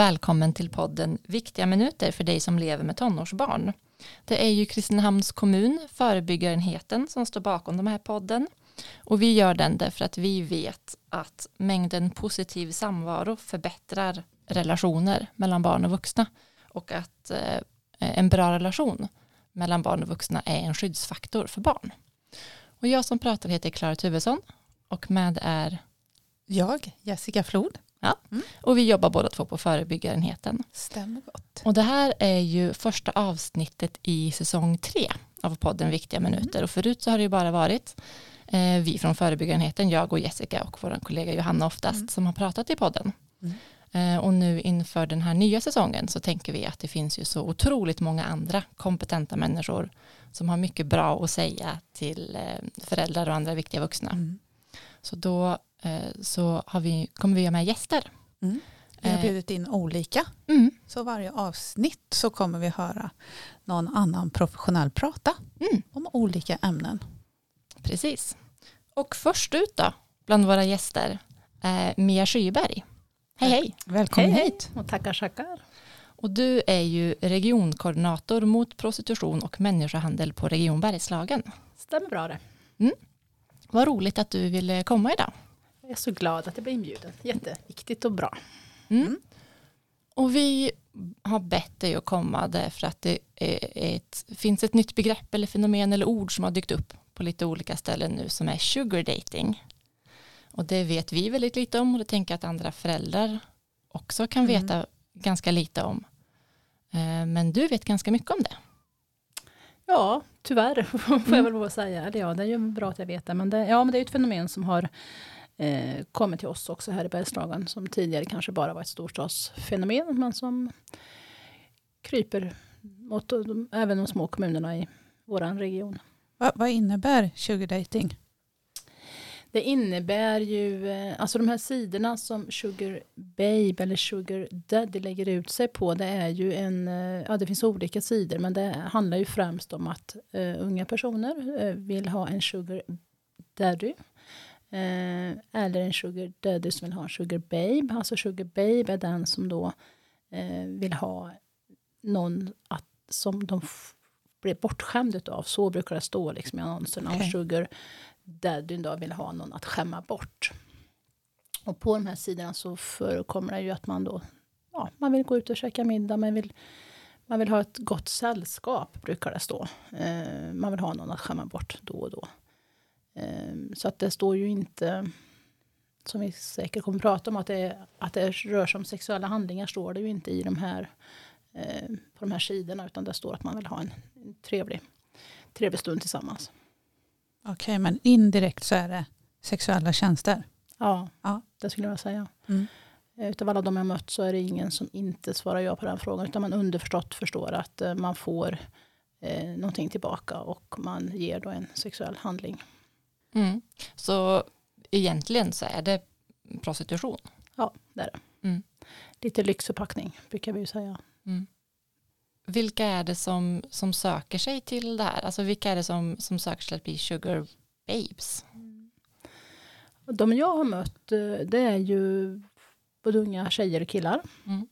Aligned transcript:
välkommen 0.00 0.52
till 0.52 0.70
podden 0.70 1.18
Viktiga 1.22 1.66
minuter 1.66 2.12
för 2.12 2.24
dig 2.24 2.40
som 2.40 2.58
lever 2.58 2.84
med 2.84 2.96
tonårsbarn. 2.96 3.72
Det 4.24 4.44
är 4.44 4.50
ju 4.50 4.66
Kristinehamns 4.66 5.32
kommun, 5.32 5.88
förebyggarenheten, 5.92 7.08
som 7.08 7.26
står 7.26 7.40
bakom 7.40 7.76
den 7.76 7.86
här 7.86 7.98
podden. 7.98 8.46
Och 8.96 9.22
vi 9.22 9.32
gör 9.32 9.54
den 9.54 9.78
därför 9.78 10.04
att 10.04 10.18
vi 10.18 10.42
vet 10.42 10.96
att 11.08 11.48
mängden 11.56 12.10
positiv 12.10 12.72
samvaro 12.72 13.36
förbättrar 13.36 14.24
relationer 14.46 15.26
mellan 15.34 15.62
barn 15.62 15.84
och 15.84 15.90
vuxna 15.90 16.26
och 16.72 16.92
att 16.92 17.30
eh, 17.30 17.60
en 17.98 18.28
bra 18.28 18.52
relation 18.52 19.08
mellan 19.52 19.82
barn 19.82 20.02
och 20.02 20.08
vuxna 20.08 20.42
är 20.46 20.58
en 20.58 20.74
skyddsfaktor 20.74 21.46
för 21.46 21.60
barn. 21.60 21.92
Och 22.80 22.88
jag 22.88 23.04
som 23.04 23.18
pratar 23.18 23.48
heter 23.48 23.70
Klara 23.70 23.96
Tuvesson 23.96 24.40
och 24.88 25.10
med 25.10 25.38
är 25.42 25.78
jag, 26.46 26.96
Jessica 27.00 27.42
Flod. 27.44 27.78
Ja. 28.00 28.16
Mm. 28.30 28.42
Och 28.60 28.78
vi 28.78 28.88
jobbar 28.88 29.10
båda 29.10 29.28
två 29.28 29.44
på 29.44 29.58
förebyggarenheten. 29.58 30.62
Stämmer 30.72 31.20
gott. 31.20 31.62
Och 31.64 31.74
det 31.74 31.82
här 31.82 32.14
är 32.18 32.38
ju 32.38 32.72
första 32.72 33.12
avsnittet 33.14 33.98
i 34.02 34.32
säsong 34.32 34.78
tre 34.78 35.08
av 35.42 35.56
podden 35.56 35.90
Viktiga 35.90 36.20
minuter. 36.20 36.58
Mm. 36.58 36.64
Och 36.64 36.70
förut 36.70 37.02
så 37.02 37.10
har 37.10 37.18
det 37.18 37.22
ju 37.22 37.28
bara 37.28 37.50
varit 37.50 38.00
eh, 38.46 38.80
vi 38.82 38.98
från 38.98 39.14
förebyggarenheten, 39.14 39.90
jag 39.90 40.12
och 40.12 40.18
Jessica 40.18 40.62
och 40.62 40.82
vår 40.82 40.98
kollega 41.02 41.34
Johanna 41.34 41.66
oftast, 41.66 41.96
mm. 41.96 42.08
som 42.08 42.26
har 42.26 42.32
pratat 42.32 42.70
i 42.70 42.76
podden. 42.76 43.12
Mm. 43.42 43.54
Eh, 43.92 44.24
och 44.24 44.34
nu 44.34 44.60
inför 44.60 45.06
den 45.06 45.22
här 45.22 45.34
nya 45.34 45.60
säsongen 45.60 46.08
så 46.08 46.20
tänker 46.20 46.52
vi 46.52 46.66
att 46.66 46.78
det 46.78 46.88
finns 46.88 47.18
ju 47.18 47.24
så 47.24 47.42
otroligt 47.42 48.00
många 48.00 48.24
andra 48.24 48.62
kompetenta 48.76 49.36
människor 49.36 49.90
som 50.32 50.48
har 50.48 50.56
mycket 50.56 50.86
bra 50.86 51.24
att 51.24 51.30
säga 51.30 51.80
till 51.92 52.36
eh, 52.36 52.84
föräldrar 52.84 53.28
och 53.28 53.34
andra 53.34 53.54
viktiga 53.54 53.80
vuxna. 53.80 54.10
Mm. 54.10 54.38
Så 55.02 55.16
då 55.16 55.58
så 56.20 56.62
har 56.66 56.80
vi, 56.80 57.10
kommer 57.14 57.36
vi 57.36 57.44
ha 57.44 57.50
med 57.50 57.64
gäster. 57.64 58.10
Mm. 58.42 58.60
Vi 59.00 59.08
har 59.08 59.16
eh, 59.16 59.22
bjudit 59.22 59.50
in 59.50 59.68
olika. 59.68 60.26
Mm. 60.48 60.70
Så 60.86 61.02
varje 61.02 61.32
avsnitt 61.32 62.06
så 62.14 62.30
kommer 62.30 62.58
vi 62.58 62.68
höra 62.68 63.10
någon 63.64 63.96
annan 63.96 64.30
professionell 64.30 64.90
prata 64.90 65.34
mm. 65.60 65.82
om 65.92 66.08
olika 66.12 66.58
ämnen. 66.62 67.04
Precis. 67.82 68.36
Och 68.94 69.16
först 69.16 69.54
ut 69.54 69.76
då, 69.76 69.92
bland 70.26 70.44
våra 70.44 70.64
gäster, 70.64 71.18
är 71.60 71.94
Mia 71.96 72.26
Skyberg. 72.26 72.84
Hej 73.36 73.50
hej. 73.50 73.76
Välkommen 73.86 74.32
hej, 74.32 74.44
hit. 74.44 74.70
Och 74.74 74.88
tackar 74.88 75.14
tackar. 75.14 75.62
Och 76.02 76.30
du 76.30 76.62
är 76.66 76.80
ju 76.80 77.14
regionkoordinator 77.20 78.40
mot 78.40 78.76
prostitution 78.76 79.42
och 79.42 79.60
människohandel 79.60 80.32
på 80.32 80.48
Region 80.48 80.80
Bergslagen. 80.80 81.42
Stämmer 81.76 82.08
bra 82.08 82.28
det. 82.28 82.38
Mm. 82.78 82.92
Vad 83.68 83.88
roligt 83.88 84.18
att 84.18 84.30
du 84.30 84.48
ville 84.48 84.82
komma 84.82 85.12
idag. 85.12 85.32
Jag 85.90 85.96
är 85.96 86.00
så 86.00 86.10
glad 86.10 86.48
att 86.48 86.56
jag 86.56 86.62
blev 86.62 86.74
inbjuden. 86.74 87.12
Jätteviktigt 87.22 88.04
och 88.04 88.12
bra. 88.12 88.38
Mm. 88.88 89.02
mm. 89.02 89.20
Och 90.14 90.36
vi 90.36 90.72
har 91.22 91.40
bett 91.40 91.80
dig 91.80 91.94
att 91.94 92.04
komma 92.04 92.48
därför 92.48 92.86
att 92.86 93.02
det 93.02 93.18
ett, 93.36 94.24
finns 94.36 94.64
ett 94.64 94.74
nytt 94.74 94.94
begrepp 94.94 95.34
eller 95.34 95.46
fenomen 95.46 95.92
eller 95.92 96.08
ord 96.08 96.34
som 96.34 96.44
har 96.44 96.50
dykt 96.50 96.70
upp 96.70 96.94
på 97.14 97.22
lite 97.22 97.46
olika 97.46 97.76
ställen 97.76 98.10
nu 98.10 98.28
som 98.28 98.48
är 98.48 98.56
sugar 98.56 99.02
dating. 99.02 99.64
Och 100.50 100.64
det 100.64 100.84
vet 100.84 101.12
vi 101.12 101.30
väldigt 101.30 101.56
lite 101.56 101.80
om 101.80 101.94
och 101.94 101.98
det 101.98 102.04
tänker 102.04 102.34
jag 102.34 102.36
att 102.36 102.44
andra 102.44 102.72
föräldrar 102.72 103.38
också 103.88 104.26
kan 104.26 104.44
mm. 104.44 104.62
veta 104.62 104.86
ganska 105.14 105.50
lite 105.50 105.82
om. 105.82 106.04
Eh, 106.92 107.26
men 107.26 107.52
du 107.52 107.66
vet 107.66 107.84
ganska 107.84 108.10
mycket 108.10 108.30
om 108.30 108.42
det. 108.42 108.56
Ja, 109.86 110.22
tyvärr 110.42 110.82
får 110.98 111.20
jag 111.26 111.38
mm. 111.38 111.60
väl 111.60 111.70
säga. 111.70 112.10
Ja, 112.14 112.34
det 112.34 112.42
är 112.42 112.46
ju 112.46 112.58
bra 112.58 112.88
att 112.90 112.98
jag 112.98 113.06
vet 113.06 113.26
det. 113.26 113.34
Men 113.34 113.50
det, 113.50 113.66
ja, 113.66 113.84
men 113.84 113.92
det 113.92 113.98
är 113.98 114.02
ett 114.02 114.10
fenomen 114.10 114.48
som 114.48 114.64
har 114.64 114.88
eh, 115.60 116.04
kommer 116.12 116.36
till 116.36 116.48
oss 116.48 116.68
också 116.68 116.90
här 116.90 117.04
i 117.04 117.08
Bergslagen 117.08 117.66
som 117.66 117.86
tidigare 117.86 118.24
kanske 118.24 118.52
bara 118.52 118.74
var 118.74 118.80
ett 118.80 118.88
storstadsfenomen 118.88 120.20
men 120.20 120.32
som 120.32 120.70
kryper 122.02 122.54
mot 122.80 123.28
de, 123.28 123.68
även 123.72 123.98
de 123.98 124.06
små 124.06 124.26
kommunerna 124.26 124.76
i 124.76 124.88
vår 125.24 125.58
region. 125.58 125.98
Va, 126.38 126.52
vad 126.54 126.68
innebär 126.68 127.30
sugar 127.34 127.66
dating? 127.66 128.16
Det 129.52 129.62
innebär 129.62 130.40
ju, 130.40 130.88
eh, 130.88 131.20
alltså 131.20 131.38
de 131.38 131.48
här 131.48 131.58
sidorna 131.58 132.16
som 132.16 132.50
Sugar 132.50 133.00
Babe 133.14 133.82
eller 133.82 133.96
Sugar 133.96 134.48
Daddy 134.50 135.00
lägger 135.00 135.28
ut 135.28 135.50
sig 135.50 135.68
på, 135.68 135.94
det 135.94 136.04
är 136.04 136.28
ju 136.28 136.54
en, 136.54 136.88
eh, 136.88 137.22
ja 137.28 137.36
det 137.36 137.46
finns 137.46 137.64
olika 137.64 138.00
sidor, 138.00 138.38
men 138.38 138.52
det 138.52 138.76
handlar 138.92 139.16
ju 139.16 139.24
främst 139.24 139.72
om 139.72 139.86
att 139.86 140.16
uh, 140.36 140.62
unga 140.62 140.84
personer 140.84 141.64
uh, 141.64 141.74
vill 141.74 142.08
ha 142.08 142.28
en 142.28 142.42
Sugar 142.42 142.82
Daddy 143.54 143.94
Eh, 144.70 145.38
eller 145.52 145.80
en 145.80 145.92
sugar 145.92 146.32
daddy 146.40 146.70
som 146.70 146.86
vill 146.86 146.92
ha 146.92 147.02
en 147.02 147.08
sugar 147.08 147.38
babe. 147.38 147.94
Alltså 147.94 148.16
sugar 148.16 148.44
babe 148.44 148.92
är 148.92 148.96
den 148.96 149.26
som 149.26 149.48
då 149.48 149.72
eh, 150.30 150.64
vill 150.66 150.92
ha 150.92 151.30
någon 152.02 152.52
att, 152.68 152.84
som 153.08 153.46
de 153.46 153.60
blir 154.42 154.54
bortskämda 154.54 155.20
av. 155.32 155.42
Så 155.42 155.70
brukar 155.70 155.94
det 155.94 156.00
stå 156.00 156.32
liksom 156.32 156.58
i 156.58 156.62
annonserna. 156.62 157.10
Okay. 157.10 157.26
Och 157.26 157.32
sugar 157.32 157.68
daddy 158.24 158.76
då 158.76 158.96
vill 158.96 159.12
ha 159.12 159.32
någon 159.32 159.52
att 159.52 159.64
skämma 159.64 160.00
bort. 160.00 160.52
Och 161.64 161.80
på 161.80 161.94
de 161.94 162.06
här 162.06 162.14
sidorna 162.14 162.54
så 162.54 162.76
förekommer 162.76 163.52
det 163.52 163.60
ju 163.60 163.70
att 163.70 163.86
man 163.86 164.04
då 164.04 164.20
ja, 164.72 164.88
man 164.98 165.12
vill 165.12 165.22
gå 165.22 165.36
ut 165.36 165.50
och 165.50 165.56
käka 165.56 165.84
middag, 165.84 166.16
man 166.16 166.34
vill, 166.34 166.52
man 167.26 167.38
vill 167.38 167.48
ha 167.48 167.60
ett 167.60 167.78
gott 167.78 168.08
sällskap, 168.08 169.02
brukar 169.02 169.30
det 169.30 169.40
stå. 169.40 169.66
Eh, 169.92 170.52
man 170.52 170.70
vill 170.70 170.80
ha 170.80 170.94
någon 170.94 171.10
att 171.10 171.20
skämma 171.20 171.44
bort 171.44 171.78
då 171.82 171.94
och 171.94 172.10
då. 172.10 172.28
Ehm, 173.14 173.74
så 173.74 173.88
att 173.88 173.98
det 173.98 174.10
står 174.10 174.36
ju 174.36 174.48
inte, 174.48 175.10
som 176.06 176.20
vi 176.20 176.32
säkert 176.32 176.84
kommer 176.84 176.98
att 176.98 177.02
prata 177.02 177.30
om, 177.30 177.36
att 177.36 177.46
det, 177.46 177.78
att 177.98 178.12
det 178.12 178.30
rör 178.30 178.66
sig 178.66 178.78
om 178.78 178.84
sexuella 178.84 179.26
handlingar 179.26 179.66
står 179.66 179.94
det 179.94 180.00
ju 180.00 180.08
inte 180.08 180.30
i 180.30 180.42
de 180.42 180.56
här, 180.56 180.90
ehm, 181.54 181.96
på 181.96 182.24
de 182.24 182.32
här 182.32 182.38
sidorna, 182.38 182.86
utan 182.86 183.04
det 183.04 183.14
står 183.14 183.34
att 183.34 183.44
man 183.44 183.56
vill 183.56 183.66
ha 183.66 183.80
en, 183.80 183.90
trevlig, 184.42 184.80
trevlig 185.52 185.80
stund 185.80 186.00
tillsammans. 186.00 186.50
Okej, 187.42 187.52
okay, 187.52 187.78
men 187.78 187.98
indirekt 188.02 188.64
så 188.64 188.74
är 188.74 188.88
det 188.88 189.06
sexuella 189.40 189.92
tjänster? 189.92 190.42
Ja, 190.78 191.08
ja. 191.22 191.42
det 191.60 191.70
skulle 191.70 191.88
jag 191.88 192.00
säga. 192.00 192.26
Mm. 192.46 192.66
Utav 193.16 193.48
alla 193.48 193.62
de 193.62 193.76
jag 193.76 193.86
mött 193.86 194.10
så 194.10 194.22
är 194.22 194.32
det 194.32 194.38
ingen 194.38 194.70
som 194.70 194.88
inte 194.92 195.34
svarar 195.34 195.60
ja 195.60 195.76
på 195.76 195.86
den 195.86 195.98
frågan, 195.98 196.26
utan 196.26 196.42
man 196.42 196.52
underförstått 196.52 197.14
förstår 197.14 197.52
att 197.52 197.80
eh, 197.80 197.94
man 197.94 198.14
får 198.14 198.58
eh, 199.20 199.48
någonting 199.48 199.88
tillbaka 199.88 200.38
och 200.38 200.74
man 200.78 201.10
ger 201.14 201.40
då 201.40 201.50
en 201.50 201.66
sexuell 201.74 202.16
handling. 202.16 202.62
Mm. 203.34 203.60
Så 203.94 204.44
egentligen 204.90 205.52
så 205.52 205.66
är 205.66 205.82
det 205.82 206.02
prostitution? 206.62 207.18
Ja, 207.54 207.72
det 207.92 208.00
är 208.00 208.10
det. 208.12 208.48
Mm. 208.48 208.62
Lite 209.20 209.42
lyxförpackning 209.42 210.20
brukar 210.30 210.52
vi 210.52 210.60
ju 210.60 210.66
säga. 210.66 210.98
Mm. 211.26 211.46
Vilka 212.46 212.86
är 212.86 213.04
det 213.04 213.14
som, 213.14 213.62
som 213.70 213.92
söker 213.92 214.38
sig 214.38 214.60
till 214.60 214.96
det 214.96 215.04
här? 215.04 215.24
Alltså 215.24 215.42
vilka 215.42 215.70
är 215.70 215.76
det 215.76 215.82
som, 215.82 216.16
som 216.18 216.38
söker 216.38 216.62
sig 216.62 216.68
till 216.68 216.76
att 216.76 216.84
bli 216.84 216.98
sugar 216.98 217.46
babes? 217.86 218.44
De 220.12 220.32
jag 220.32 220.56
har 220.56 220.64
mött 220.64 221.12
eh, 221.12 221.46
det 221.46 221.58
är 221.58 221.76
ju 221.76 222.40
både 223.02 223.18
unga 223.18 223.50
tjejer 223.50 223.80
och 223.80 223.88
killar. 223.88 224.22
Mm. 224.46 224.66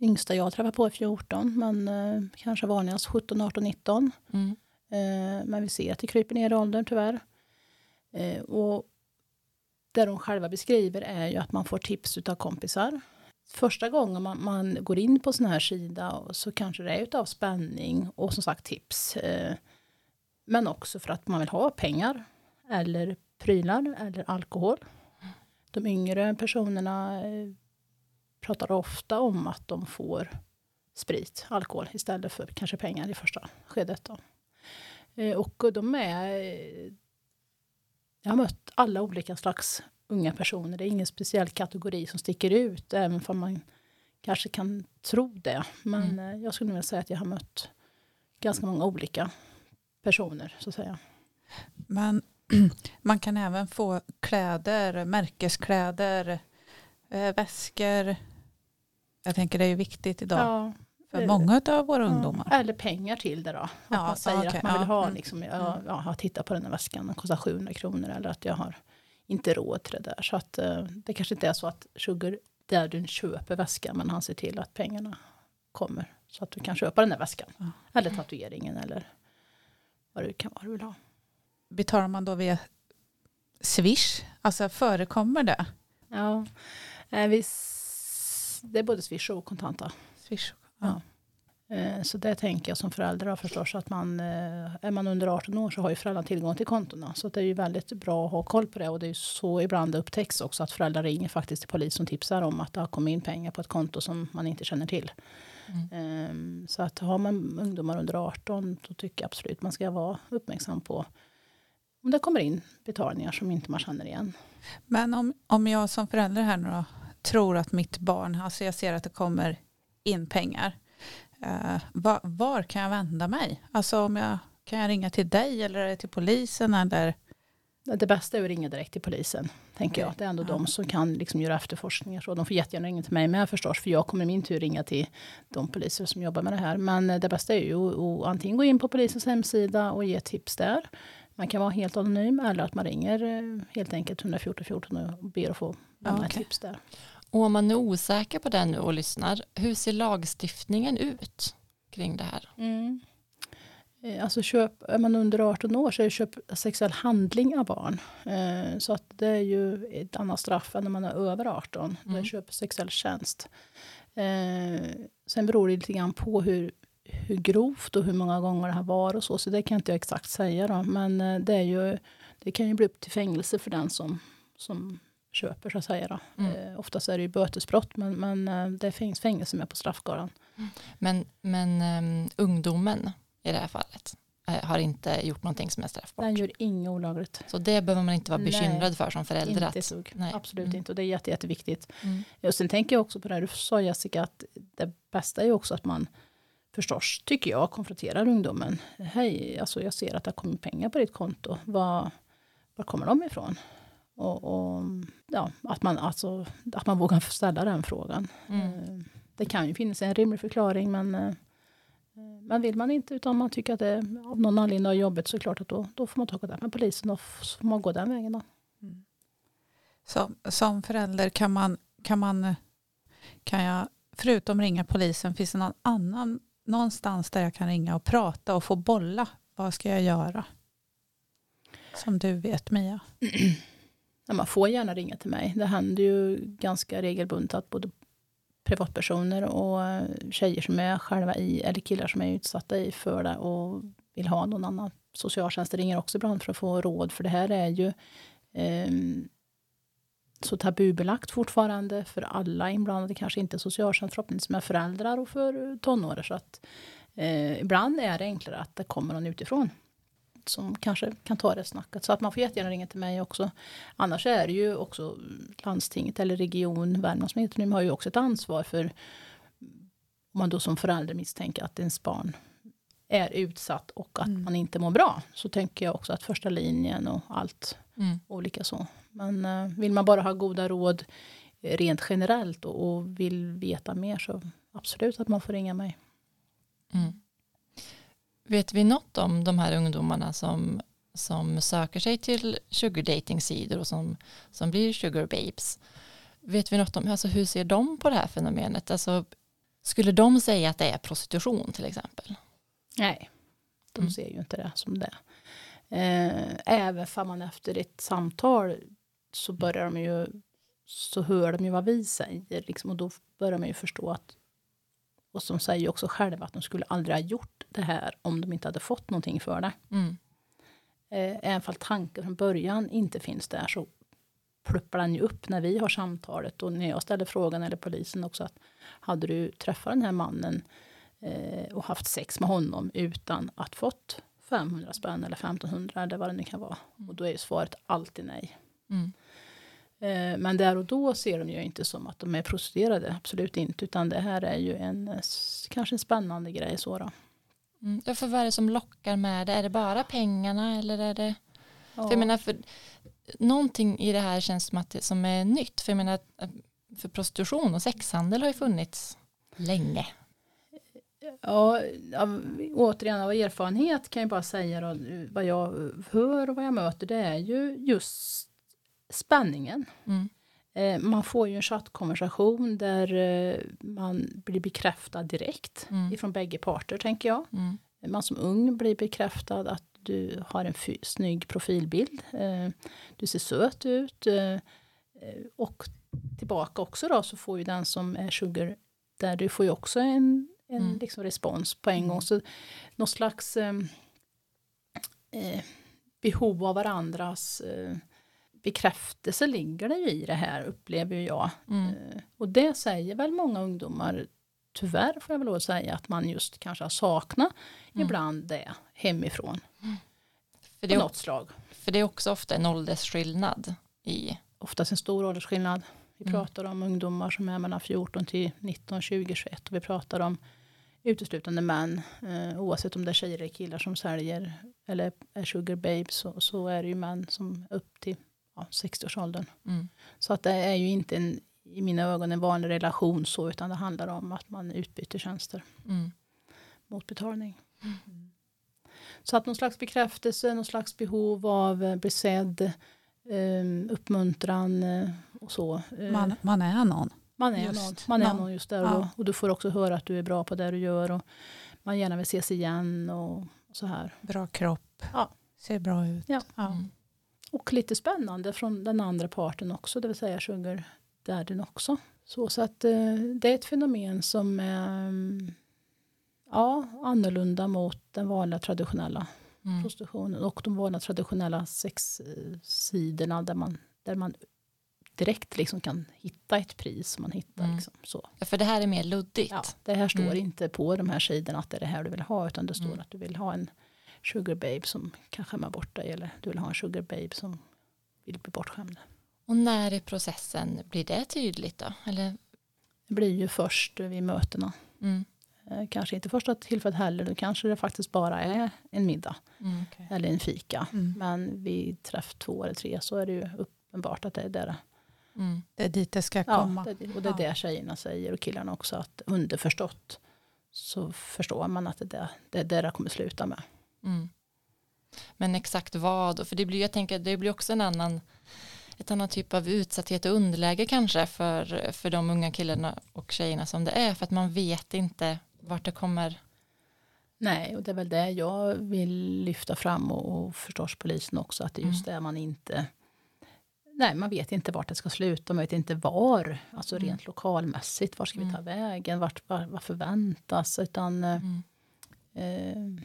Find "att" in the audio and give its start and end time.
5.92-5.98, 11.36-11.52, 21.12-21.28, 29.46-29.68, 47.00-47.10, 50.68-50.74, 63.58-63.70, 64.56-64.62, 68.28-68.44, 70.36-70.58, 71.66-71.86, 74.58-74.74, 76.44-76.50, 93.74-93.90, 98.26-98.32, 100.62-100.72, 102.60-102.72, 106.82-106.98, 117.56-117.72, 118.92-119.02, 128.42-128.48, 138.22-138.26, 142.64-142.74, 145.50-145.56, 158.92-159.04, 175.78-175.84, 189.98-190.14, 194.22-194.44, 195.74-195.84, 200.14-200.24, 205.62-205.82, 206.72-206.86, 213.72-213.78, 215.60-215.68, 237.54-237.70, 246.50-246.56, 256.34-256.66, 258.56-258.76, 262.12-262.20, 271.64-271.78, 274.20-274.28, 276.12-276.22, 285.20-285.28, 300.70-300.78, 314.10-314.36, 316.46-316.52, 328.44-328.58, 333.54-333.76, 342.06-342.18, 354.78-354.90, 379.70-379.84, 405.54-405.62, 405.94-406.08, 430.32-430.42, 434.32-434.50, 439.36-439.46, 441.84-442.00, 449.96-450.06, 462.62-462.84, 481.58-481.70, 483.00-483.10, 504.24-504.34, 508.96-509.22, 511.86-511.98, 524.24-524.30, 531.64-531.74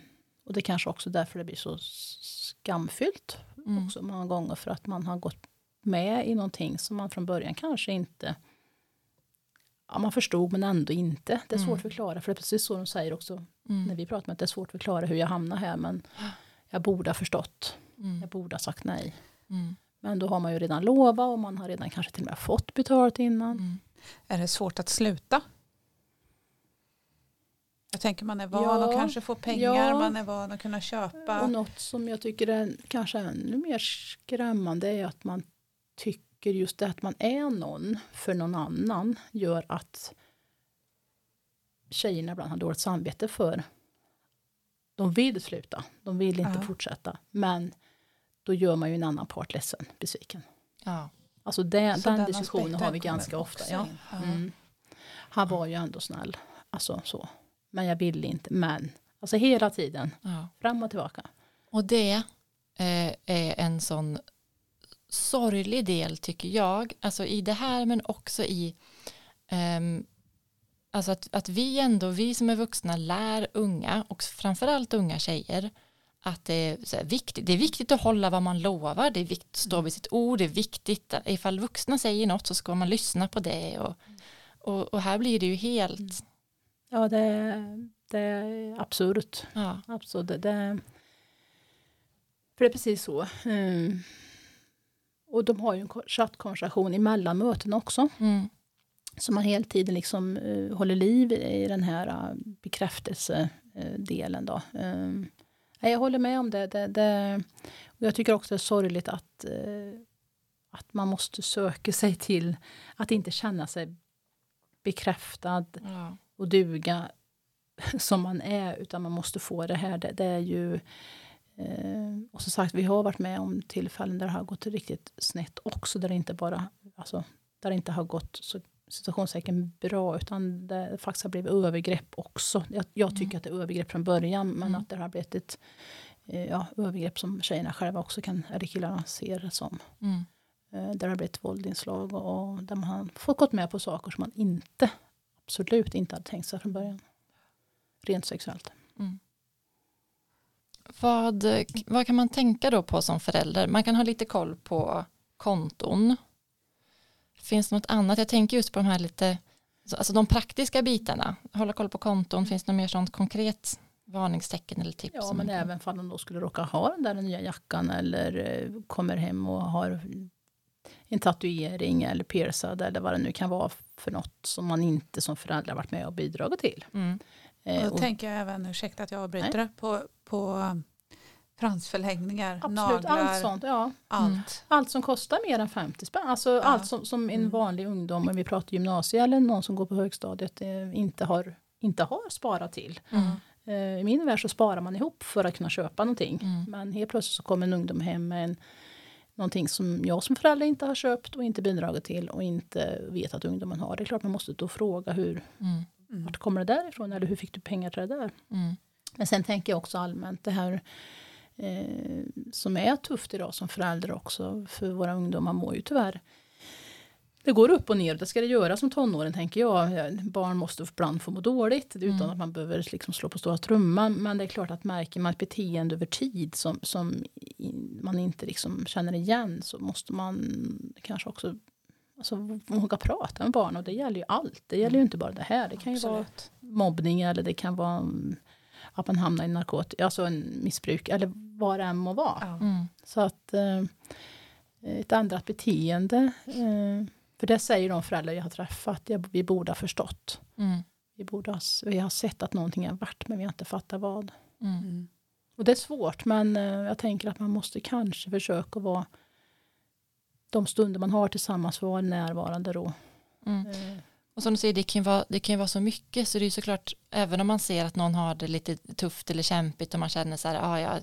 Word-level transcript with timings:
och 0.51 0.55
det 0.55 0.61
kanske 0.61 0.89
också 0.89 1.09
därför 1.09 1.39
det 1.39 1.45
blir 1.45 1.55
så 1.55 1.77
skamfyllt 1.79 3.37
mm. 3.65 3.85
också 3.85 4.01
många 4.01 4.25
gånger, 4.25 4.55
för 4.55 4.71
att 4.71 4.87
man 4.87 5.05
har 5.05 5.17
gått 5.17 5.47
med 5.81 6.27
i 6.27 6.35
någonting 6.35 6.79
som 6.79 6.97
man 6.97 7.09
från 7.09 7.25
början 7.25 7.53
kanske 7.53 7.91
inte 7.91 8.35
ja, 9.87 9.99
man 9.99 10.11
förstod 10.11 10.51
men 10.51 10.63
ändå 10.63 10.93
inte. 10.93 11.41
Det 11.47 11.55
är 11.55 11.59
svårt 11.59 11.67
mm. 11.67 11.75
att 11.75 11.81
förklara, 11.81 12.21
för 12.21 12.31
det 12.31 12.33
är 12.33 12.41
precis 12.41 12.65
så 12.65 12.75
de 12.75 12.85
säger 12.85 13.13
också 13.13 13.33
mm. 13.69 13.83
när 13.85 13.95
vi 13.95 14.05
pratar 14.05 14.27
med 14.27 14.33
att 14.33 14.39
det 14.39 14.45
är 14.45 14.47
svårt 14.47 14.67
att 14.67 14.71
förklara 14.71 15.05
hur 15.05 15.15
jag 15.15 15.27
hamnar 15.27 15.57
här, 15.57 15.77
men 15.77 16.01
jag 16.69 16.81
borde 16.81 17.09
ha 17.09 17.15
förstått. 17.15 17.77
Mm. 17.97 18.19
Jag 18.21 18.29
borde 18.29 18.55
ha 18.55 18.59
sagt 18.59 18.83
nej. 18.83 19.15
Mm. 19.49 19.75
Men 19.99 20.19
då 20.19 20.27
har 20.27 20.39
man 20.39 20.53
ju 20.53 20.59
redan 20.59 20.83
lovat 20.83 21.31
och 21.31 21.39
man 21.39 21.57
har 21.57 21.67
redan 21.67 21.89
kanske 21.89 22.11
till 22.11 22.23
och 22.23 22.29
med 22.29 22.39
fått 22.39 22.73
betalt 22.73 23.19
innan. 23.19 23.79
Är 24.27 24.37
det 24.37 24.47
svårt 24.47 24.79
att 24.79 24.89
sluta? 24.89 25.41
Jag 27.91 28.01
tänker 28.01 28.25
man 28.25 28.41
är 28.41 28.47
van 28.47 28.63
ja, 28.63 28.89
att 28.89 28.95
kanske 28.95 29.21
få 29.21 29.35
pengar, 29.35 29.75
ja. 29.75 29.99
man 29.99 30.15
är 30.15 30.23
van 30.23 30.51
att 30.51 30.61
kunna 30.61 30.81
köpa. 30.81 31.41
Och 31.41 31.49
något 31.49 31.79
som 31.79 32.07
jag 32.07 32.21
tycker 32.21 32.47
är 32.47 32.75
kanske 32.87 33.19
ännu 33.19 33.57
mer 33.57 33.79
skrämmande 33.79 34.87
är 34.87 35.05
att 35.05 35.23
man 35.23 35.43
tycker 35.95 36.51
just 36.51 36.77
det 36.77 36.87
att 36.87 37.01
man 37.01 37.13
är 37.19 37.49
någon 37.49 37.97
för 38.13 38.33
någon 38.33 38.55
annan 38.55 39.19
gör 39.31 39.65
att 39.69 40.13
tjejerna 41.89 42.31
ibland 42.31 42.49
har 42.49 42.57
dåligt 42.57 42.79
samvete 42.79 43.27
för 43.27 43.63
de 44.95 45.11
vill 45.11 45.41
sluta, 45.41 45.83
de 46.03 46.17
vill 46.17 46.39
inte 46.39 46.51
ja. 46.55 46.61
fortsätta, 46.61 47.17
men 47.31 47.73
då 48.43 48.53
gör 48.53 48.75
man 48.75 48.89
ju 48.89 48.95
en 48.95 49.03
annan 49.03 49.27
part 49.27 49.53
ledsen, 49.53 49.85
besviken. 49.99 50.41
Ja. 50.83 51.09
Alltså 51.43 51.63
det, 51.63 51.79
den, 51.79 52.01
den 52.17 52.25
diskussionen 52.25 52.75
har 52.75 52.91
vi 52.91 52.99
ganska 52.99 53.37
ofta. 53.37 53.63
Ja. 53.69 53.87
Mm. 54.23 54.51
Han 55.09 55.47
var 55.47 55.65
ju 55.65 55.73
ändå 55.73 55.99
snäll, 55.99 56.37
alltså 56.69 57.01
så. 57.03 57.29
Men 57.71 57.85
jag 57.85 57.95
ville 57.95 58.27
inte, 58.27 58.53
men 58.53 58.91
alltså 59.19 59.37
hela 59.37 59.69
tiden, 59.69 60.11
ja. 60.21 60.47
fram 60.61 60.83
och 60.83 60.89
tillbaka. 60.89 61.21
Och 61.71 61.85
det 61.85 62.13
eh, 62.77 63.13
är 63.25 63.53
en 63.57 63.81
sån 63.81 64.19
sorglig 65.09 65.85
del 65.85 66.17
tycker 66.17 66.49
jag, 66.49 66.93
alltså 66.99 67.25
i 67.25 67.41
det 67.41 67.53
här 67.53 67.85
men 67.85 68.01
också 68.05 68.43
i 68.43 68.75
um, 69.51 70.05
alltså 70.91 71.11
att, 71.11 71.27
att 71.31 71.49
vi 71.49 71.79
ändå, 71.79 72.09
vi 72.09 72.35
som 72.35 72.49
är 72.49 72.55
vuxna 72.55 72.97
lär 72.97 73.47
unga 73.53 74.05
och 74.07 74.23
framförallt 74.23 74.93
unga 74.93 75.19
tjejer 75.19 75.69
att 76.23 76.45
det 76.45 76.53
är, 76.53 77.03
viktigt, 77.03 77.45
det 77.45 77.53
är 77.53 77.57
viktigt 77.57 77.91
att 77.91 78.01
hålla 78.01 78.29
vad 78.29 78.43
man 78.43 78.61
lovar, 78.61 79.09
det 79.09 79.19
är 79.19 79.25
viktigt 79.25 79.51
att 79.51 79.55
stå 79.55 79.81
vid 79.81 79.93
sitt 79.93 80.07
ord, 80.11 80.37
det 80.37 80.43
är 80.43 80.47
viktigt 80.49 81.13
att 81.13 81.29
ifall 81.29 81.59
vuxna 81.59 81.97
säger 81.97 82.27
något 82.27 82.47
så 82.47 82.53
ska 82.53 82.75
man 82.75 82.89
lyssna 82.89 83.27
på 83.27 83.39
det. 83.39 83.79
Och, 83.79 83.95
och, 84.59 84.93
och 84.93 85.01
här 85.01 85.17
blir 85.17 85.39
det 85.39 85.45
ju 85.45 85.55
helt 85.55 85.99
mm. 85.99 86.11
Ja 86.93 87.09
det, 87.09 87.55
det 88.11 88.19
är 88.19 88.81
absurt. 88.81 89.47
Ja. 89.53 89.81
absurt. 89.87 90.27
Det, 90.27 90.37
det, 90.37 90.79
för 92.57 92.65
det 92.65 92.69
är 92.69 92.71
precis 92.71 93.03
så. 93.03 93.25
Mm. 93.45 93.99
Och 95.27 95.45
de 95.45 95.61
har 95.61 95.73
ju 95.73 95.81
en 95.81 95.89
chattkonversation 96.07 96.93
emellan 96.93 97.37
möten 97.37 97.73
också. 97.73 98.09
Mm. 98.17 98.49
Så 99.17 99.31
man 99.31 99.43
hela 99.43 99.65
tiden 99.65 99.95
liksom 99.95 100.37
uh, 100.37 100.75
håller 100.75 100.95
liv 100.95 101.31
i 101.31 101.67
den 101.67 101.83
här 101.83 102.07
uh, 102.07 102.35
bekräftelsedelen. 102.61 104.45
Då. 104.45 104.61
Um, 104.73 105.31
jag 105.79 105.99
håller 105.99 106.19
med 106.19 106.39
om 106.39 106.49
det. 106.49 106.67
det, 106.67 106.87
det 106.87 107.43
och 107.87 108.01
jag 108.01 108.15
tycker 108.15 108.33
också 108.33 108.53
det 108.53 108.55
är 108.55 108.59
sorgligt 108.59 109.07
att, 109.07 109.45
uh, 109.49 109.93
att 110.71 110.93
man 110.93 111.07
måste 111.07 111.41
söka 111.41 111.91
sig 111.91 112.15
till 112.15 112.57
att 112.95 113.11
inte 113.11 113.31
känna 113.31 113.67
sig 113.67 113.95
bekräftad 114.83 115.65
ja. 115.83 116.17
Och 116.41 116.49
duga 116.49 117.11
som 117.99 118.21
man 118.21 118.41
är, 118.41 118.75
utan 118.75 119.01
man 119.01 119.11
måste 119.11 119.39
få 119.39 119.67
det 119.67 119.75
här. 119.75 119.97
Det, 119.97 120.11
det 120.11 120.25
är 120.25 120.39
ju 120.39 120.79
Eh, 121.55 122.17
och 122.31 122.41
som 122.41 122.51
sagt, 122.51 122.75
vi 122.75 122.83
har 122.83 123.03
varit 123.03 123.19
med 123.19 123.39
om 123.39 123.61
tillfällen 123.61 124.17
där 124.17 124.25
det 124.25 124.31
har 124.31 124.43
gått 124.43 124.67
riktigt 124.67 125.13
snett 125.17 125.59
också, 125.63 125.99
där 125.99 126.09
det 126.09 126.15
inte 126.15 126.33
bara, 126.33 126.69
alltså 126.95 127.23
där 127.59 127.69
det 127.69 127.75
inte 127.75 127.91
har 127.91 128.03
gått 128.03 128.39
så 128.41 128.59
situationssäkert 128.87 129.55
bra 129.79 130.15
utan 130.15 130.67
det 130.67 130.97
faktiskt 130.97 131.23
har 131.23 131.29
blivit 131.29 131.51
övergrepp 131.51 132.13
också. 132.15 132.63
Jag, 132.69 132.85
jag 132.93 133.09
tycker 133.09 133.23
mm. 133.23 133.37
att 133.37 133.43
det 133.43 133.49
är 133.49 133.61
övergrepp 133.61 133.91
från 133.91 134.03
början 134.03 134.47
men 134.49 134.67
mm. 134.67 134.81
att 134.81 134.89
det 134.89 134.95
har 134.95 135.09
blivit 135.09 135.35
ett 135.35 135.59
eh, 136.25 136.45
ja, 136.45 136.67
övergrepp 136.77 137.19
som 137.19 137.41
tjejerna 137.41 137.73
själva 137.73 137.99
också 137.99 138.21
kan, 138.21 138.43
eller 138.49 138.67
killarna 138.67 139.03
ser 139.03 139.39
det 139.39 139.51
som. 139.51 139.79
Mm. 140.01 140.25
Eh, 140.73 140.91
där 140.91 140.95
det 140.95 141.07
har 141.07 141.15
blivit 141.15 141.43
våldinslag 141.43 142.13
och 142.13 142.63
där 142.63 142.75
man 142.75 142.89
har 142.89 143.07
fått 143.15 143.37
gått 143.37 143.51
med 143.51 143.71
på 143.71 143.79
saker 143.79 144.11
som 144.11 144.21
man 144.21 144.31
inte, 144.35 144.89
absolut 145.51 145.95
inte 145.95 146.15
hade 146.15 146.29
tänkt 146.29 146.45
sig 146.45 146.59
från 146.59 146.73
början. 146.73 146.99
Rent 148.01 148.25
sexuellt. 148.25 148.71
Mm. 148.99 149.19
Vad, 151.01 151.45
vad 151.87 152.07
kan 152.07 152.15
man 152.15 152.29
tänka 152.29 152.69
då 152.69 152.83
på 152.83 153.01
som 153.01 153.19
förälder? 153.19 153.67
Man 153.67 153.83
kan 153.83 153.95
ha 153.95 154.03
lite 154.03 154.25
koll 154.25 154.55
på 154.55 155.05
konton. 155.37 156.15
Finns 157.35 157.69
det 157.69 157.75
något 157.75 157.85
annat? 157.91 158.17
Jag 158.17 158.27
tänker 158.27 158.57
just 158.57 158.71
på 158.71 158.79
de 158.79 158.85
här 158.85 158.99
lite, 158.99 159.37
alltså 159.97 160.13
de 160.13 160.25
praktiska 160.25 160.81
bitarna. 160.81 161.35
Hålla 161.53 161.73
koll 161.73 161.89
på 161.89 161.97
konton. 161.97 162.45
Finns 162.45 162.63
det 162.63 162.71
något 162.71 162.77
mer 162.77 162.87
sånt 162.87 163.11
konkret 163.11 163.79
varningstecken 164.05 164.81
eller 164.81 164.91
tips? 164.91 165.15
Ja, 165.15 165.33
men 165.33 165.47
kan... 165.47 165.55
även 165.55 165.79
om 165.85 165.97
de 165.97 166.09
då 166.09 166.17
skulle 166.17 166.39
råka 166.39 166.61
ha 166.61 166.89
den 166.89 167.03
där 167.03 167.13
nya 167.13 167.41
jackan 167.41 167.89
eller 167.89 168.37
eh, 168.37 168.81
kommer 168.87 169.17
hem 169.17 169.47
och 169.47 169.61
har 169.61 170.01
en 171.07 171.19
tatuering 171.19 172.03
eller 172.03 172.23
piercad 172.23 172.81
eller 172.81 172.99
vad 172.99 173.13
det 173.13 173.17
nu 173.17 173.31
kan 173.31 173.49
vara 173.49 173.69
för 173.97 174.11
något 174.11 174.45
som 174.45 174.65
man 174.65 174.81
inte 174.81 175.21
som 175.21 175.35
förälder 175.35 175.75
varit 175.75 175.91
med 175.91 176.07
och 176.07 176.13
bidragit 176.13 176.59
till. 176.59 176.85
Mm. 176.93 177.19
Eh, 177.63 177.83
och 177.83 177.89
då 177.89 177.93
och, 177.93 177.99
tänker 177.99 178.31
jag 178.31 178.41
även, 178.41 178.65
ursäkta 178.65 179.03
att 179.03 179.11
jag 179.11 179.21
avbryter 179.21 179.57
det, 179.57 179.69
på, 179.77 180.01
på 180.25 180.53
um, 180.53 180.83
fransförlängningar, 181.59 182.55
Absolut, 182.55 183.03
naglar, 183.03 183.17
allt 183.17 183.41
sånt. 183.41 183.63
Ja. 183.63 183.91
Allt. 184.07 184.31
Mm. 184.31 184.43
allt 184.67 184.89
som 184.89 185.01
kostar 185.01 185.39
mer 185.47 185.59
än 185.59 185.69
50 185.69 186.05
spänn. 186.05 186.27
Alltså 186.27 186.49
ja. 186.49 186.61
allt 186.61 186.85
som, 186.85 187.05
som 187.05 187.29
en 187.29 187.35
mm. 187.35 187.49
vanlig 187.49 187.87
ungdom, 187.87 188.27
om 188.27 188.35
vi 188.35 188.43
pratar 188.43 188.73
gymnasie 188.73 189.23
eller 189.23 189.39
någon 189.39 189.63
som 189.63 189.75
går 189.75 189.85
på 189.85 189.95
högstadiet, 189.95 190.61
eh, 190.61 190.95
inte, 190.95 191.25
har, 191.25 191.55
inte 191.79 192.03
har 192.03 192.29
sparat 192.29 192.73
till. 192.73 192.99
Mm. 193.09 193.31
Eh, 193.65 193.99
I 193.99 194.03
min 194.03 194.25
värld 194.25 194.41
så 194.41 194.49
sparar 194.49 194.81
man 194.81 194.95
ihop 194.95 195.23
för 195.23 195.43
att 195.43 195.57
kunna 195.57 195.69
köpa 195.69 196.03
någonting. 196.03 196.39
Mm. 196.41 196.65
Men 196.67 196.93
helt 196.93 197.09
plötsligt 197.09 197.35
så 197.35 197.43
kommer 197.43 197.67
en 197.67 197.73
ungdom 197.73 198.01
hem 198.01 198.27
med 198.27 198.43
en, 198.43 198.55
någonting 199.35 199.67
som 199.67 200.05
jag 200.05 200.23
som 200.23 200.35
förälder 200.35 200.65
inte 200.65 200.85
har 200.85 200.95
köpt 200.95 201.35
och 201.35 201.43
inte 201.43 201.61
bidragit 201.61 202.03
till 202.03 202.29
och 202.29 202.43
inte 202.43 203.01
vet 203.09 203.33
att 203.33 203.45
ungdomen 203.45 203.79
har. 203.79 203.95
Det 203.95 204.03
är 204.03 204.05
klart 204.05 204.23
man 204.23 204.31
måste 204.31 204.53
då 204.53 204.67
fråga 204.67 205.11
hur, 205.11 205.43
mm. 205.59 205.83
Mm. 206.11 206.25
Vart 206.25 206.37
kommer 206.37 206.65
det 206.65 206.73
därifrån? 206.73 207.13
Eller 207.13 207.27
hur 207.27 207.35
fick 207.35 207.53
du 207.53 207.59
pengar 207.59 207.89
till 207.89 208.01
det 208.01 208.15
där? 208.15 208.31
Mm. 208.51 208.75
Men 209.15 209.27
sen 209.27 209.43
tänker 209.43 209.73
jag 209.73 209.77
också 209.77 209.97
allmänt 209.97 210.43
det 210.43 210.51
här 210.51 210.81
eh, 211.55 212.23
som 212.51 212.77
är 212.77 212.95
tufft 212.95 213.33
idag 213.33 213.53
som 213.53 213.67
förälder 213.67 214.11
också. 214.11 214.65
För 214.69 214.91
våra 214.91 215.13
ungdomar 215.13 215.53
mår 215.53 215.75
ju 215.75 215.81
tyvärr 215.81 216.21
det 217.43 217.51
går 217.51 217.69
upp 217.69 217.89
och 217.89 217.97
ner, 217.97 218.15
det 218.15 218.25
ska 218.25 218.41
det 218.41 218.47
göra 218.47 218.77
som 218.77 218.89
tonåring 218.89 219.33
tänker 219.33 219.59
jag. 219.59 219.89
Barn 220.23 220.57
måste 220.57 220.83
ibland 220.83 221.21
få 221.21 221.31
må 221.31 221.39
dåligt 221.39 221.95
utan 221.95 222.11
mm. 222.11 222.29
att 222.29 222.37
man 222.37 222.51
behöver 222.51 222.87
liksom 222.91 223.13
slå 223.13 223.29
på 223.29 223.39
stora 223.39 223.57
trumman. 223.57 224.13
Men 224.13 224.37
det 224.37 224.43
är 224.43 224.47
klart 224.47 224.71
att 224.71 224.83
märker 224.83 225.19
man 225.19 225.31
ett 225.31 225.37
beteende 225.37 225.95
över 225.95 226.05
tid 226.05 226.55
som, 226.55 226.79
som 226.81 227.23
man 228.01 228.19
inte 228.19 228.45
liksom 228.45 228.85
känner 228.85 229.13
igen 229.13 229.61
så 229.63 229.79
måste 229.79 230.13
man 230.13 230.45
kanske 231.01 231.29
också 231.29 231.55
Alltså 232.17 232.59
våga 232.67 232.97
prata 232.97 233.43
med 233.43 233.51
barn 233.51 233.75
och 233.75 233.83
det 233.83 233.91
gäller 233.91 234.17
ju 234.17 234.23
allt. 234.27 234.63
Det 234.67 234.77
gäller 234.77 234.95
ju 234.95 235.01
inte 235.01 235.17
bara 235.17 235.31
det 235.31 235.41
här. 235.41 235.69
Det 235.69 235.77
kan 235.77 235.93
ju 235.93 235.97
Absolut. 235.97 236.51
vara 236.59 236.73
mobbning 236.73 237.21
eller 237.21 237.43
det 237.43 237.53
kan 237.53 237.75
vara 237.75 237.97
mm, 237.97 238.35
att 238.93 239.07
man 239.07 239.15
hamnar 239.15 239.45
i 239.45 239.47
narkotika, 239.47 240.05
alltså 240.05 240.25
en 240.25 240.59
missbruk 240.63 241.09
eller 241.09 241.31
vad 241.35 241.79
det 241.79 241.83
än 241.83 241.97
må 241.97 242.13
vara. 242.13 242.47
Mm. 242.47 242.85
Så 243.03 243.21
att 243.21 243.53
eh, 243.53 243.83
ett 244.81 245.11
ändrat 245.11 245.45
beteende. 245.45 246.31
Eh, 246.45 247.05
för 247.41 247.47
det 247.47 247.59
säger 247.59 247.89
de 247.89 248.03
föräldrar 248.03 248.33
jag 248.33 248.43
har 248.43 248.49
träffat, 248.49 249.01
jag, 249.05 249.27
vi 249.31 249.43
borde 249.43 249.71
ha 249.71 249.75
förstått. 249.75 250.41
Mm. 250.57 250.83
Vi, 251.15 251.23
borde 251.23 251.51
ha, 251.51 251.59
vi 251.85 251.99
har 251.99 252.09
sett 252.09 252.43
att 252.43 252.53
någonting 252.53 252.85
är 252.85 252.93
varit 252.93 253.27
men 253.27 253.37
vi 253.37 253.43
har 253.43 253.51
inte 253.51 253.65
fattat 253.65 254.01
vad. 254.01 254.31
Mm. 254.61 254.77
mm. 254.77 255.07
Och 255.57 255.63
det 255.63 255.71
är 255.71 255.75
svårt 255.75 256.25
men 256.25 256.57
eh, 256.57 256.63
jag 256.63 256.97
tänker 256.97 257.29
att 257.29 257.39
man 257.39 257.49
måste 257.49 257.79
kanske 257.79 258.29
försöka 258.29 258.79
vara 258.79 259.05
de 260.49 260.67
stunder 260.67 260.99
man 260.99 261.11
har 261.11 261.27
tillsammans 261.27 261.81
vara 261.81 262.01
närvarande 262.01 262.73
då. 262.73 262.93
Mm. 263.45 263.67
Eh. 263.67 263.97
Och 264.33 264.43
som 264.43 264.53
du 264.53 264.57
säger, 264.57 264.73
det 264.73 264.83
kan, 264.83 265.03
vara, 265.03 265.25
det 265.29 265.39
kan 265.39 265.53
ju 265.53 265.57
vara 265.57 265.67
så 265.67 265.79
mycket 265.79 266.27
så 266.27 266.39
det 266.39 266.45
är 266.45 266.49
såklart, 266.49 266.93
även 267.11 267.41
om 267.41 267.47
man 267.47 267.59
ser 267.59 267.85
att 267.85 267.95
någon 267.95 268.15
har 268.15 268.35
det 268.35 268.47
lite 268.47 268.77
tufft 268.77 269.29
eller 269.29 269.43
kämpigt 269.43 269.93
och 269.93 269.99
man 269.99 270.09
känner 270.09 270.37
så 270.37 270.47
här, 270.47 270.59
ah, 270.61 270.79
ja, 270.79 270.99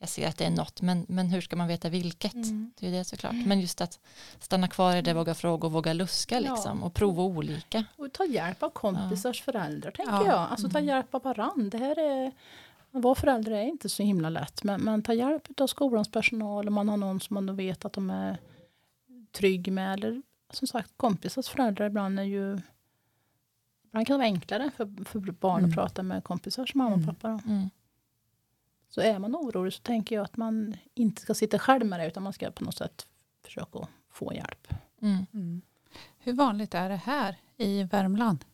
jag 0.00 0.08
ser 0.08 0.28
att 0.28 0.36
det 0.36 0.44
är 0.44 0.50
något, 0.50 0.82
men, 0.82 1.06
men 1.08 1.26
hur 1.26 1.40
ska 1.40 1.56
man 1.56 1.68
veta 1.68 1.88
vilket? 1.88 2.34
Mm. 2.34 2.72
Det 2.80 2.86
är 2.86 2.92
det 2.92 3.04
såklart. 3.04 3.34
Men 3.46 3.60
just 3.60 3.80
att 3.80 4.00
stanna 4.40 4.68
kvar 4.68 4.96
i 4.96 5.02
det, 5.02 5.14
våga 5.14 5.34
fråga 5.34 5.66
och 5.66 5.72
våga 5.72 5.92
luska 5.92 6.40
liksom, 6.40 6.78
ja. 6.80 6.86
och 6.86 6.94
prova 6.94 7.22
olika. 7.22 7.84
Och 7.96 8.12
ta 8.12 8.24
hjälp 8.24 8.62
av 8.62 8.70
kompisars 8.70 9.42
ja. 9.46 9.52
föräldrar, 9.52 9.90
tänker 9.90 10.12
ja. 10.12 10.26
jag. 10.26 10.48
Alltså 10.50 10.68
ta 10.68 10.78
mm. 10.78 10.88
hjälp 10.88 11.14
av 11.14 11.22
varandra. 11.22 11.78
Det 11.78 11.84
här 11.84 11.98
är, 11.98 12.26
att 12.92 13.02
vara 13.02 13.14
förälder 13.14 13.52
är 13.52 13.62
inte 13.62 13.88
så 13.88 14.02
himla 14.02 14.30
lätt, 14.30 14.64
men, 14.64 14.80
men 14.80 15.02
ta 15.02 15.14
hjälp 15.14 15.60
av 15.60 15.66
skolans 15.66 16.10
personal 16.10 16.68
om 16.68 16.74
man 16.74 16.88
har 16.88 16.96
någon 16.96 17.20
som 17.20 17.34
man 17.34 17.56
vet 17.56 17.84
att 17.84 17.92
de 17.92 18.10
är 18.10 18.38
trygg 19.32 19.72
med. 19.72 19.94
Eller 19.94 20.22
som 20.52 20.66
sagt, 20.66 20.92
kompisars 20.96 21.48
föräldrar 21.48 21.86
ibland 21.86 22.20
är 22.20 22.24
ju 22.24 22.60
Ibland 23.88 24.06
kan 24.06 24.14
det 24.14 24.18
vara 24.18 24.26
enklare 24.26 24.70
för, 24.76 25.04
för 25.04 25.18
barn 25.18 25.58
mm. 25.58 25.70
att 25.70 25.74
prata 25.74 26.02
med 26.02 26.24
kompisars 26.24 26.74
mamma 26.74 26.94
och 26.94 27.02
mm. 27.02 27.14
pappa. 27.14 27.40
Mm. 27.46 27.70
Så 28.88 29.00
är 29.00 29.18
man 29.18 29.36
orolig 29.36 29.72
så 29.72 29.82
tänker 29.82 30.16
jag 30.16 30.24
att 30.24 30.36
man 30.36 30.76
inte 30.94 31.22
ska 31.22 31.34
sitta 31.34 31.58
själv 31.58 31.86
med 31.86 32.00
det 32.00 32.06
utan 32.06 32.22
man 32.22 32.32
ska 32.32 32.50
på 32.50 32.64
något 32.64 32.76
sätt 32.76 33.06
försöka 33.44 33.88
få 34.10 34.34
hjälp. 34.34 34.68
Mm. 35.00 35.26
Mm. 35.32 35.62
Hur 36.18 36.32
vanligt 36.32 36.74
är 36.74 36.88
det 36.88 36.96
här 36.96 37.36
i 37.56 37.82
Värmland? 37.82 38.44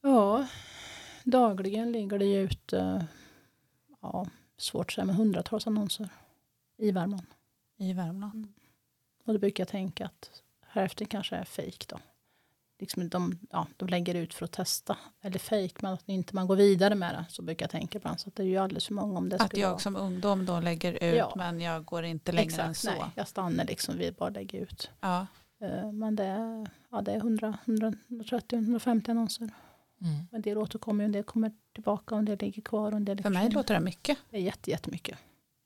Ja, 0.00 0.46
dagligen 1.24 1.92
ligger 1.92 2.18
det 2.18 2.34
ute, 2.34 3.06
ja, 4.00 4.26
svårt 4.56 4.86
att 4.86 4.92
säga, 4.92 5.04
med 5.04 5.16
hundratals 5.16 5.66
annonser 5.66 6.08
i 6.76 6.90
Värmland. 6.90 7.26
I 7.76 7.92
Värmland. 7.92 8.34
Mm. 8.34 8.52
Och 9.24 9.32
då 9.32 9.38
brukar 9.38 9.62
jag 9.62 9.68
tänka 9.68 10.06
att 10.06 10.42
hälften 10.60 11.06
kanske 11.06 11.36
är 11.36 11.44
fejk 11.44 11.88
då 11.88 11.98
liksom 12.78 13.08
de, 13.08 13.38
ja, 13.50 13.66
de 13.76 13.88
lägger 13.88 14.14
ut 14.14 14.34
för 14.34 14.44
att 14.44 14.52
testa. 14.52 14.96
Eller 15.20 15.38
fejk, 15.38 15.82
men 15.82 15.92
att 15.92 16.08
inte 16.08 16.34
man 16.34 16.46
går 16.46 16.56
vidare 16.56 16.94
med 16.94 17.14
det. 17.14 17.24
Så 17.28 17.42
brukar 17.42 17.64
jag 17.64 17.70
tänka 17.70 17.98
ibland. 17.98 18.20
Så 18.20 18.30
det 18.34 18.42
är 18.42 18.46
ju 18.46 18.56
alldeles 18.56 18.86
för 18.86 18.94
många 18.94 19.18
om 19.18 19.28
det 19.28 19.36
Att 19.36 19.56
jag 19.56 19.68
vara. 19.68 19.78
som 19.78 19.96
ungdom 19.96 20.46
då 20.46 20.60
lägger 20.60 20.92
ut 20.92 21.16
ja. 21.16 21.32
men 21.36 21.60
jag 21.60 21.84
går 21.84 22.04
inte 22.04 22.32
längre 22.32 22.46
Exakt, 22.46 22.68
än 22.68 22.74
så. 22.74 22.90
Nej, 22.90 23.04
jag 23.14 23.28
stannar 23.28 23.64
liksom 23.64 23.98
vid 23.98 24.14
bara 24.14 24.30
lägger 24.30 24.60
ut. 24.60 24.90
Ja. 25.00 25.26
Uh, 25.62 25.92
men 25.92 26.16
det 26.16 26.24
är, 26.24 26.70
ja, 26.90 27.00
det 27.00 27.12
är 27.12 27.16
100, 27.16 27.58
130, 27.64 28.58
150 28.58 29.10
annonser. 29.10 29.50
Mm. 30.00 30.26
En 30.32 30.42
del 30.42 30.58
återkommer, 30.58 31.04
en 31.04 31.12
del 31.12 31.24
kommer 31.24 31.52
tillbaka 31.72 32.14
och 32.14 32.18
en 32.18 32.24
del 32.24 32.38
ligger 32.38 32.62
kvar. 32.62 32.90
Och 32.90 32.96
en 32.96 33.04
del 33.04 33.22
för 33.22 33.30
mig 33.30 33.50
låter 33.50 33.74
det 33.74 33.80
mycket. 33.80 34.18
Det 34.30 34.36
är 34.36 34.40
jätte, 34.40 34.70
jättemycket. 34.70 35.18